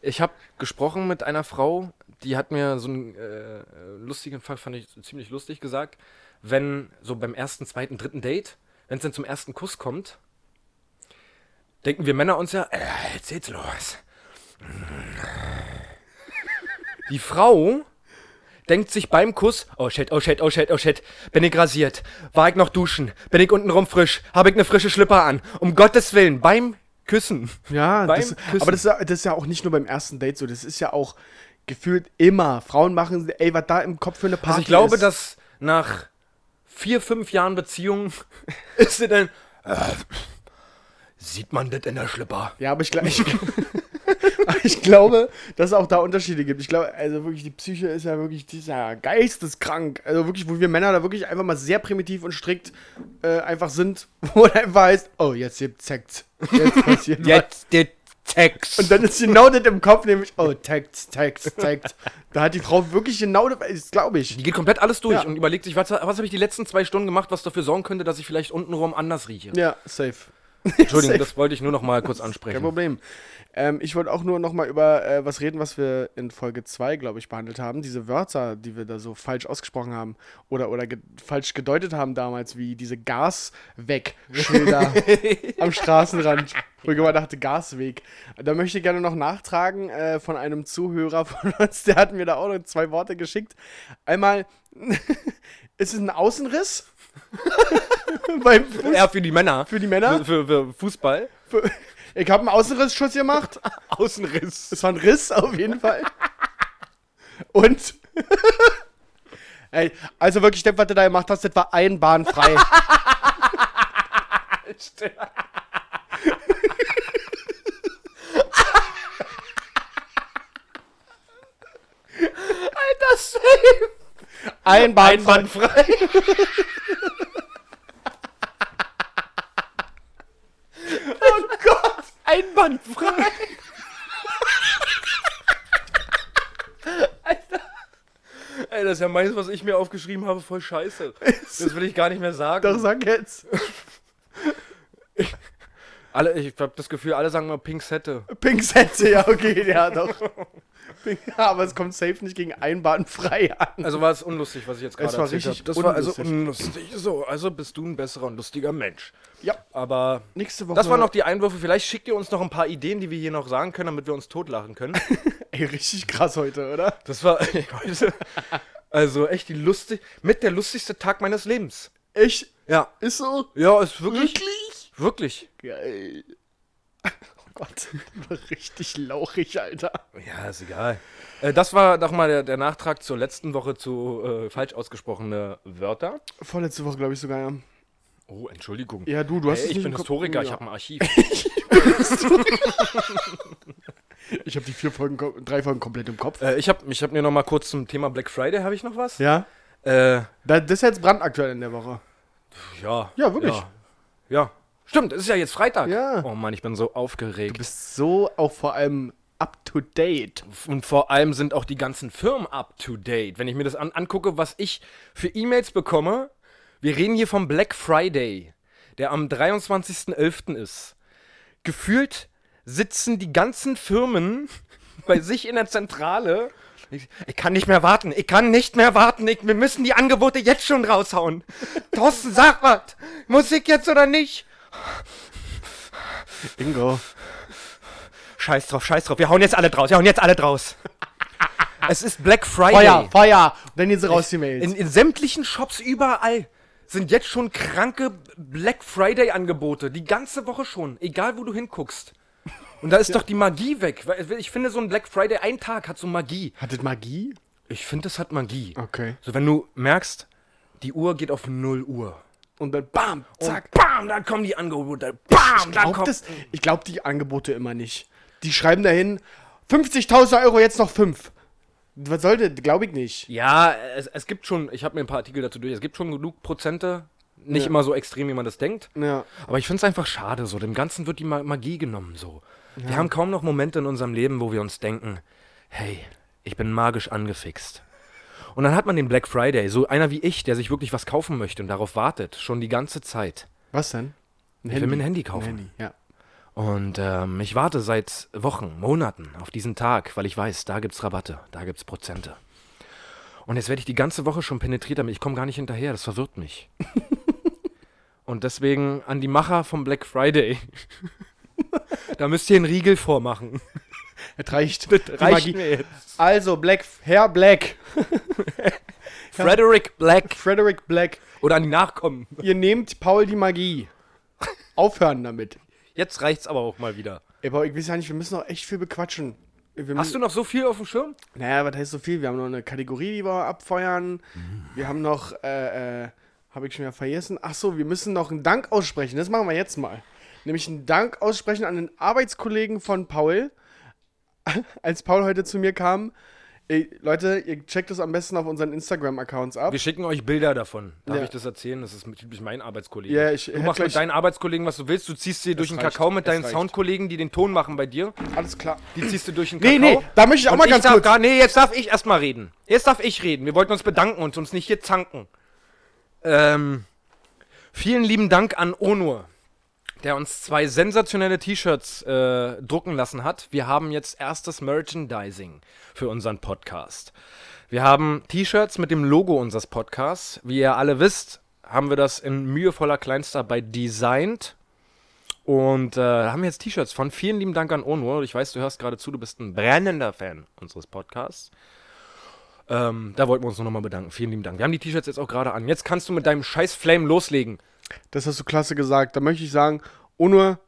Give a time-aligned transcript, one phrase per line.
[0.00, 1.90] ich habe gesprochen mit einer Frau,
[2.22, 3.64] die hat mir so einen äh,
[3.98, 5.98] lustigen Fakt, fand ich ziemlich lustig gesagt.
[6.42, 8.56] Wenn so beim ersten, zweiten, dritten Date,
[8.88, 10.18] wenn es dann zum ersten Kuss kommt,
[11.84, 12.78] denken wir Männer uns ja, äh,
[13.14, 13.98] jetzt geht's los.
[17.10, 17.80] Die Frau
[18.68, 21.02] denkt sich beim Kuss, oh shit, oh shit, oh shit, oh shit,
[21.32, 22.02] bin ich rasiert,
[22.34, 25.74] war ich noch duschen, bin ich untenrum frisch, habe ich eine frische Schlipper an, um
[25.74, 26.76] Gottes Willen, beim
[27.08, 27.50] Küssen.
[27.70, 28.62] Ja, Beim das, Küssen.
[28.62, 30.46] aber das das ist ja auch nicht nur beim ersten Date so.
[30.46, 31.16] Das ist ja auch
[31.68, 32.60] gefühlt immer.
[32.60, 35.02] Frauen machen, ey, was da im Kopf für eine Party Also ich glaube, ist.
[35.02, 36.06] dass nach
[36.64, 38.12] vier, fünf Jahren Beziehung
[38.76, 39.28] ist sie dann,
[39.64, 39.76] äh,
[41.16, 42.52] sieht man das in der Schlipper?
[42.58, 43.24] Ja, aber ich, ich,
[44.62, 46.60] ich glaube, dass es auch da Unterschiede gibt.
[46.60, 50.02] Ich glaube, also wirklich, die Psyche ist ja wirklich, die ist ja geisteskrank.
[50.04, 52.72] Also wirklich, wo wir Männer da wirklich einfach mal sehr primitiv und strikt
[53.22, 56.24] äh, einfach sind, wo einfach heißt, oh, jetzt gibt's Sex.
[56.52, 57.26] Jetzt passiert was.
[57.26, 57.88] Jetzt der
[58.34, 58.78] Text.
[58.78, 61.94] Und dann ist genau das im Kopf, nämlich, oh, Text, Text, Text.
[62.32, 64.36] Da hat die Frau wirklich genau das, glaube ich.
[64.36, 65.26] Die geht komplett alles durch Ja.
[65.26, 67.82] und überlegt sich, was, was habe ich die letzten zwei Stunden gemacht, was dafür sorgen
[67.82, 69.52] könnte, dass ich vielleicht untenrum anders rieche.
[69.56, 70.14] Ja, safe.
[70.76, 72.62] Entschuldigung, das wollte ich nur noch mal kurz Kein ansprechen.
[72.62, 72.98] Problem.
[73.54, 76.64] Ähm, ich wollte auch nur noch mal über äh, was reden, was wir in Folge
[76.64, 77.82] 2, glaube ich, behandelt haben.
[77.82, 80.16] Diese Wörter, die wir da so falsch ausgesprochen haben
[80.48, 84.92] oder, oder ge falsch gedeutet haben damals, wie diese Gasweg-Schilder
[85.58, 86.54] am Straßenrand.
[86.84, 88.02] Wo ich immer dachte, Gasweg.
[88.36, 92.26] Da möchte ich gerne noch nachtragen äh, von einem Zuhörer von uns, der hat mir
[92.26, 93.56] da auch noch zwei Worte geschickt.
[94.04, 94.46] Einmal,
[95.78, 96.86] ist es ein Außenriss?
[98.42, 99.66] Beim Fuß Ja, für die Männer.
[99.66, 100.24] für die Männer?
[100.24, 101.28] Für, für Fußball.
[102.14, 103.60] Ich habe einen Außenrissschuss gemacht.
[103.88, 104.72] Außenriss.
[104.72, 106.02] Es war ein Riss auf jeden Fall.
[107.52, 107.94] Und.
[109.70, 112.56] Ey, also wirklich, das, was du da gemacht hast, das war einbahnfrei.
[122.16, 123.97] Alter, safe.
[124.64, 125.68] Einbahnfrei.
[125.68, 125.84] Einwandfrei.
[131.20, 132.04] oh Gott.
[132.24, 133.26] Einwandfrei.
[137.22, 137.60] Alter.
[138.70, 141.14] Ey, das ist ja meins, was ich mir aufgeschrieben habe, voll scheiße.
[141.20, 142.62] Das will ich gar nicht mehr sagen.
[142.62, 143.46] Doch, sag jetzt.
[146.12, 148.24] Alle, ich habe das Gefühl, alle sagen mal Pinksette.
[148.40, 150.14] Pinksette, ja, okay, ja, doch.
[151.36, 153.84] Aber es kommt safe nicht gegen einbahnfrei an.
[153.84, 155.64] Also war es unlustig, was ich jetzt gerade erzählt richtig habe.
[155.64, 156.74] Das war also unlustig.
[156.74, 156.92] unlustig.
[156.94, 159.12] So, also bist du ein besserer und lustiger Mensch.
[159.42, 160.76] Ja, Aber nächste Woche.
[160.76, 161.58] das waren noch die Einwürfe.
[161.58, 164.06] Vielleicht schickt ihr uns noch ein paar Ideen, die wir hier noch sagen können, damit
[164.06, 164.98] wir uns totlachen können.
[165.50, 166.98] Ey, richtig krass heute, oder?
[167.04, 167.38] Das war
[167.82, 168.12] heute.
[168.90, 171.90] Also echt die lustig, mit der lustigste Tag meines Lebens.
[172.14, 172.48] Echt?
[172.66, 172.90] Ja.
[173.00, 173.46] Ist so?
[173.54, 174.34] Ja, ist wirklich.
[174.34, 174.92] Wirklich?
[174.96, 175.48] Wirklich.
[175.58, 176.24] Geil.
[177.58, 177.88] Gott,
[178.50, 179.90] richtig lauchig, Alter.
[180.24, 180.98] Ja, ist egal.
[181.40, 185.58] Äh, das war doch mal der, der Nachtrag zur letzten Woche zu äh, falsch ausgesprochene
[185.64, 186.20] Wörter.
[186.40, 187.52] Vorletzte Woche, glaube ich, sogar, ja.
[188.28, 189.02] Oh, Entschuldigung.
[189.06, 191.00] Ja, du, du hast Ey, es ich bin Historiker, ich habe ein Archiv.
[194.44, 196.42] Ich habe die vier Folgen, drei Folgen komplett im Kopf.
[196.42, 198.82] äh, ich habe ich hab mir noch mal kurz zum Thema Black Friday, habe ich
[198.82, 199.16] noch was?
[199.18, 199.46] Ja?
[199.82, 201.98] Äh, Da, das ist jetzt brandaktuell in der Woche.
[202.82, 203.10] ja.
[203.16, 203.54] Ja, wirklich.
[203.54, 203.70] Ja.
[204.28, 204.50] ja.
[204.88, 205.90] Stimmt, es ist ja jetzt Freitag.
[205.90, 206.24] Ja.
[206.24, 207.56] Oh Mann, ich bin so aufgeregt.
[207.56, 210.44] Du bist so auch vor allem up to date.
[210.66, 213.38] Und vor allem sind auch die ganzen Firmen up to date.
[213.38, 214.80] Wenn ich mir das an angucke, was ich
[215.12, 216.30] für E-Mails bekomme,
[216.80, 218.54] wir reden hier vom Black Friday,
[218.96, 220.56] der am 23.11.
[220.56, 220.96] ist.
[221.64, 222.30] Gefühlt
[222.64, 224.48] sitzen die ganzen Firmen
[225.06, 226.48] bei sich in der Zentrale.
[226.90, 229.92] Ich, ich kann nicht mehr warten, ich kann nicht mehr warten, ich, wir müssen die
[229.92, 231.44] Angebote jetzt schon raushauen.
[231.92, 234.47] Thorsten, sag was, Musik jetzt oder nicht?
[236.56, 237.00] Bingo.
[238.36, 240.76] Scheiß drauf, scheiß drauf, wir hauen jetzt alle draus, wir hauen jetzt alle draus.
[241.88, 242.86] es ist Black Friday.
[242.86, 243.54] Feuer, Feuer.
[243.64, 244.64] Und dann jetzt raus die Mails.
[244.64, 246.48] In, in sämtlichen Shops überall
[246.86, 249.90] sind jetzt schon kranke Black Friday Angebote.
[249.90, 250.98] Die ganze Woche schon.
[251.00, 252.14] Egal, wo du hinguckst.
[252.80, 254.04] Und da ist doch die Magie weg.
[254.38, 256.52] Ich finde, so ein Black Friday, ein Tag hat so Magie.
[256.56, 257.34] Hat das Magie?
[257.68, 258.74] Ich finde, das hat Magie.
[258.76, 259.16] Okay.
[259.20, 260.26] So, wenn du merkst,
[260.82, 262.22] die Uhr geht auf 0 Uhr.
[262.58, 263.88] Und dann bam, Zack, zack.
[263.88, 265.18] bam, dann kommen die Angebote.
[265.28, 266.08] Bam, Ich dann glaube kommt.
[266.08, 268.08] das- ich glaub die Angebote immer nicht.
[268.42, 269.20] Die schreiben dahin,
[269.70, 271.32] 50.000 Euro, jetzt noch 5.
[271.96, 272.62] Was soll das?
[272.62, 273.28] Glaube ich nicht.
[273.28, 275.96] Ja, es, es gibt schon, ich habe mir ein paar Artikel dazu durch, es gibt
[275.96, 277.04] schon genug Prozente.
[277.36, 277.68] Nicht Ja.
[277.68, 278.90] immer so extrem, wie man das denkt.
[278.96, 279.24] Ja.
[279.46, 280.58] Aber ich finde es einfach schade, so.
[280.58, 282.42] Dem Ganzen wird die Ma Magie genommen, so.
[282.76, 285.18] Wir haben kaum noch Momente in unserem Leben, wo wir uns denken,
[285.68, 285.98] hey,
[286.44, 287.82] ich bin magisch angefixt.
[288.58, 291.06] Und dann hat man den Black Friday, so einer wie ich, der sich wirklich was
[291.06, 293.46] kaufen möchte und darauf wartet, schon die ganze Zeit.
[293.70, 294.14] Was denn?
[294.64, 295.44] Ein Ich will mir ein Handy kaufen.
[295.44, 295.94] Ein Handy, ja.
[296.54, 301.04] Und ähm, ich warte seit Wochen, Monaten auf diesen Tag, weil ich weiß, da gibt's
[301.04, 302.34] Rabatte, da gibt's Prozente.
[303.46, 305.12] Und jetzt werde ich die ganze Woche schon penetriert damit.
[305.12, 306.68] Ich komme gar nicht hinterher, das verwirrt mich.
[308.24, 310.58] Und deswegen an die Macher vom Black Friday.
[312.18, 313.60] da müsst ihr einen Riegel vormachen.
[314.38, 314.90] Das reicht.
[314.90, 315.86] Die Reicht mir jetzt.
[316.16, 317.74] Also, Black, Herr Black,
[319.32, 320.34] Frederick Black.
[320.34, 322.26] Frederick Black, Oder an die Nachkommen.
[322.42, 323.88] ihr nehmt Paul die Magie.
[324.76, 325.58] Aufhören damit.
[325.94, 327.20] Jetzt reicht's aber auch mal wieder.
[327.42, 329.36] Ey, Paul, ich weiß ja nicht, wir müssen noch echt viel bequatschen.
[329.96, 331.14] Hast du noch so viel auf dem Schirm?
[331.34, 332.20] Naja, was heißt so viel?
[332.20, 334.20] Wir haben noch eine Kategorie, die wir abfeuern.
[334.74, 336.08] Wir haben noch, äh, äh,
[336.50, 337.38] habe ich schon wieder vergessen.
[337.42, 339.16] Ach so, wir müssen noch einen Dank aussprechen.
[339.16, 340.02] Das machen wir jetzt mal.
[340.44, 343.52] Nämlich einen Dank aussprechen an den Arbeitskollegen von Paul.
[344.82, 346.12] Als Paul heute zu mir kam,
[346.68, 349.72] ey, Leute, ihr checkt das am besten auf unseren Instagram-Accounts ab.
[349.72, 350.92] Wir schicken euch Bilder davon.
[351.06, 351.24] Darf Ja.
[351.24, 351.80] ich das erzählen?
[351.80, 353.14] Das ist typisch mein Arbeitskollege.
[353.14, 355.08] Ja, ich du machst mit deinen Arbeitskollegen, was du willst.
[355.08, 355.96] Du ziehst sie durch den reicht.
[355.96, 356.54] Kakao mit Es deinen reicht.
[356.54, 358.12] Soundkollegen, die den Ton machen bei dir.
[358.36, 358.76] Alles klar.
[358.96, 360.00] Die ziehst du durch den Nee, Kakao.
[360.00, 361.02] nee, da möchte ich auch Und mal ganz kurz.
[361.02, 362.52] Gar, nee, jetzt darf ich erstmal reden.
[362.66, 363.46] Jetzt darf ich reden.
[363.46, 365.26] Wir wollten uns bedanken und uns nicht hier zanken.
[366.22, 366.84] Ähm,
[367.72, 369.24] vielen lieben Dank an Onur,
[370.04, 373.48] der uns zwei sensationelle T-Shirts äh, drucken lassen hat.
[373.50, 375.60] Wir haben jetzt erstes Merchandising
[375.94, 377.12] für unseren Podcast.
[377.68, 380.40] Wir haben T-Shirts mit dem Logo unseres Podcasts.
[380.42, 384.56] Wie ihr alle wisst, haben wir das in mühevoller Kleinstarbeit designt.
[385.44, 387.10] Und äh, haben wir jetzt T-Shirts von.
[387.10, 388.22] Vielen lieben Dank an Onur.
[388.22, 391.50] Ich weiß, du hörst gerade zu, du bist ein brennender Fan unseres Podcasts.
[392.68, 394.10] Ähm, da wollten wir uns noch mal bedanken.
[394.10, 394.58] Vielen lieben Dank.
[394.58, 395.66] Wir haben die T-Shirts jetzt auch gerade an.
[395.66, 397.58] Jetzt kannst du mit deinem scheiß Flame loslegen.
[398.10, 399.16] Das hast du klasse gesagt.
[399.16, 399.80] Da möchte ich sagen,
[400.16, 400.58] Onur,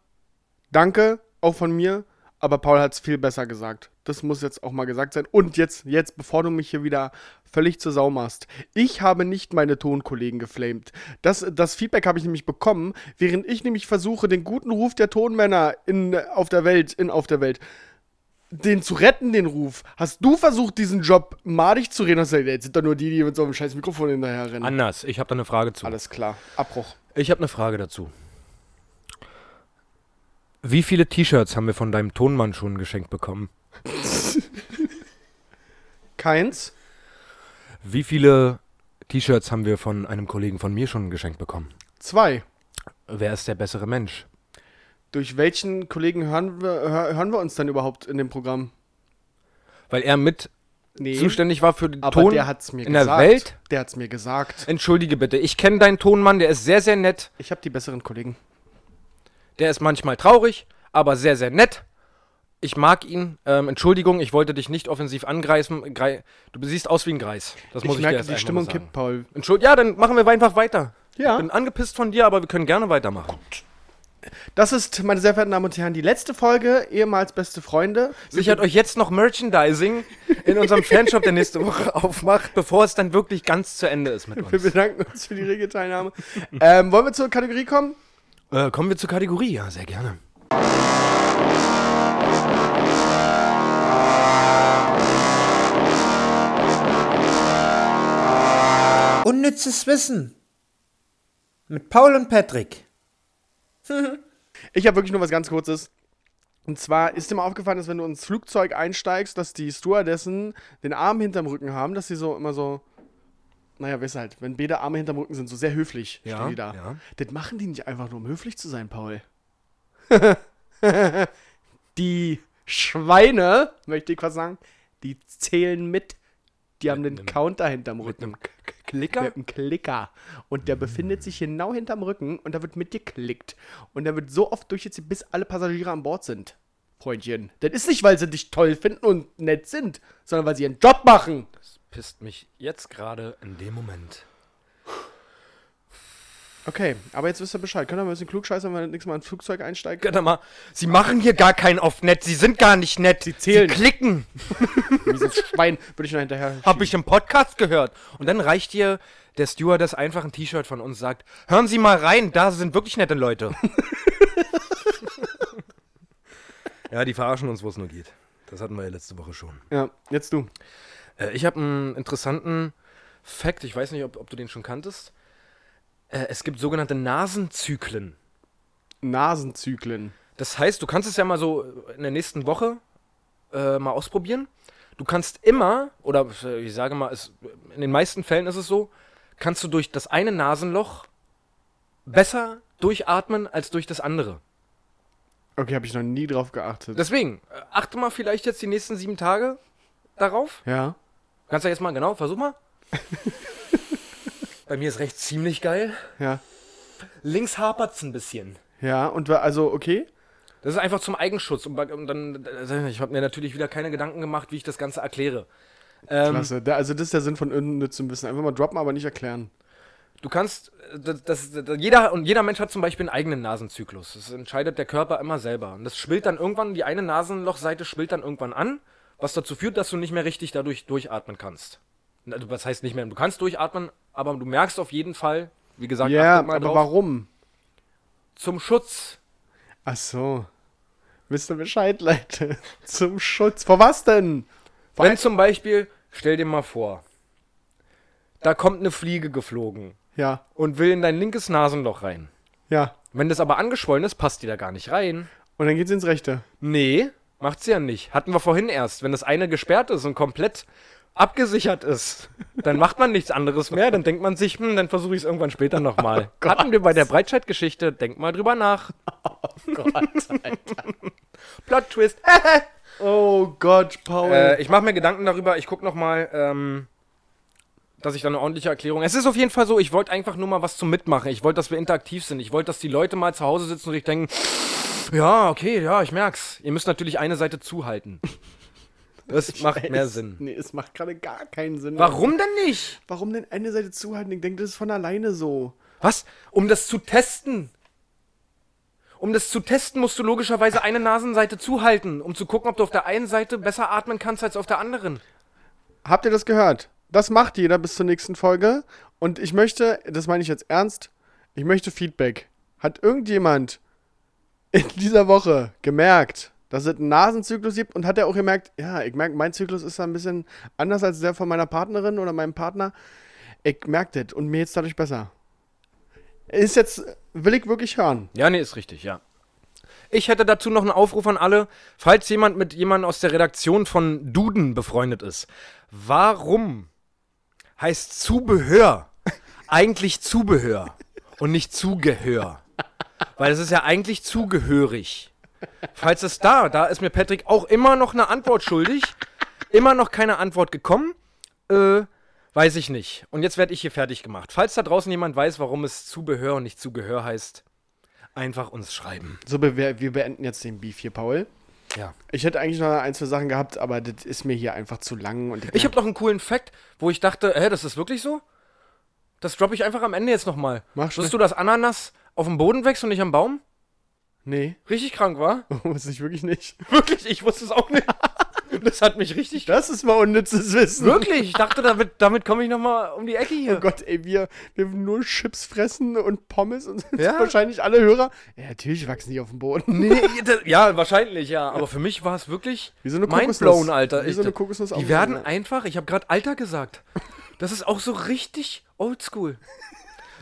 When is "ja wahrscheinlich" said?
387.21-387.83, 390.65-391.49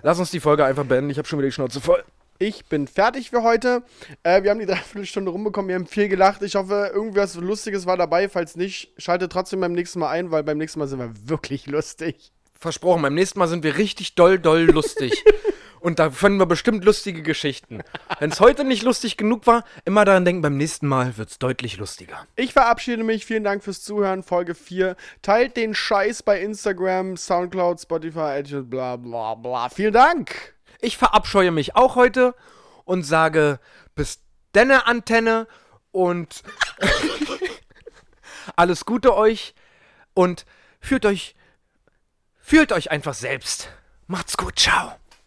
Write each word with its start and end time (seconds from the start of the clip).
Lass 0.03 0.19
uns 0.19 0.31
die 0.31 0.41
Folge 0.41 0.67
einfach 0.67 0.85
beenden, 0.85 1.11
ich 1.11 1.19
habe 1.19 1.27
schon 1.27 1.39
wieder 1.39 1.49
die 1.49 1.53
Schnauze 1.53 1.81
voll. 1.81 2.05
Ich 2.41 2.67
bin 2.67 2.87
fertig 2.87 3.31
für 3.31 3.43
heute. 3.43 3.83
Äh, 4.23 4.45
wir 4.45 4.51
haben 4.51 4.61
die 4.61 4.67
Dreiviertelstunde 4.67 5.31
rumbekommen, 5.31 5.69
wir 5.69 5.75
haben 5.75 5.87
viel 5.87 6.09
gelacht. 6.09 6.43
Ich 6.43 6.55
hoffe, 6.55 6.91
irgendwas 6.95 7.35
Lustiges 7.35 7.85
war 7.85 7.97
dabei. 7.97 8.29
Falls 8.29 8.55
nicht, 8.55 8.93
schaltet 8.97 9.33
trotzdem 9.33 9.61
beim 9.61 9.73
nächsten 9.73 9.99
Mal 9.99 10.11
ein, 10.11 10.31
weil 10.31 10.45
beim 10.45 10.59
nächsten 10.59 10.79
Mal 10.79 10.87
sind 10.87 11.01
wir 11.01 11.13
wirklich 11.29 11.67
lustig. 11.67 12.33
Versprochen, 12.55 13.03
beim 13.03 13.15
nächsten 13.15 13.39
Mal 13.39 13.49
sind 13.49 13.65
wir 13.65 13.77
richtig 13.77 14.15
doll, 14.15 14.39
doll 14.39 14.63
lustig. 14.63 15.25
Und 15.81 16.01
da 16.01 16.11
finden 16.11 16.41
wir 16.41 16.47
bestimmt 16.47 16.85
lustige 16.85 17.23
Geschichten. 17.23 17.83
Wenn 18.19 18.31
es 18.31 18.41
heute 18.41 18.65
nicht 18.65 18.83
lustig 18.83 19.17
genug 19.17 19.47
war, 19.47 19.65
immer 19.85 20.05
daran 20.05 20.25
denken, 20.25 20.43
beim 20.43 20.57
nächsten 20.57 20.89
Mal 20.89 21.17
wird 21.17 21.31
es 21.31 21.39
deutlich 21.39 21.77
lustiger. 21.77 22.27
Ich 22.35 22.53
verabschiede 22.53 23.05
mich. 23.05 23.25
Vielen 23.25 23.45
Dank 23.45 23.63
fürs 23.63 23.83
Zuhören. 23.83 24.25
Folge 24.25 24.57
4. 24.57 24.97
Teilt 25.23 25.57
den 25.57 25.77
Scheiß 25.77 26.25
bei 26.25 26.41
Instagram, 26.41 27.17
Soundcloud, 27.17 27.81
Spotify, 27.81 28.41
iTunes, 28.41 28.69
bla 28.69 28.97
bla 28.97 29.37
bla. 29.37 29.69
Vielen 29.69 29.93
Dank. 29.93 30.58
Ich 30.81 30.97
verabscheue 30.97 31.51
mich 31.51 31.77
auch 31.77 31.97
heute 31.97 32.35
und 32.85 33.03
sage 33.03 33.61
bis 33.95 34.21
denne 34.55 34.87
Antenne 34.87 35.47
und 35.91 36.43
alles 38.57 38.85
Gute 38.85 39.15
euch 39.15 39.55
und 40.15 40.47
fühlt 40.81 41.05
euch 41.07 41.35
fühlt 42.41 42.73
euch 42.73 42.91
einfach 42.91 43.15
selbst. 43.15 43.69
Macht's 44.07 44.37
gut, 44.37 44.59
ciao. 44.59 44.95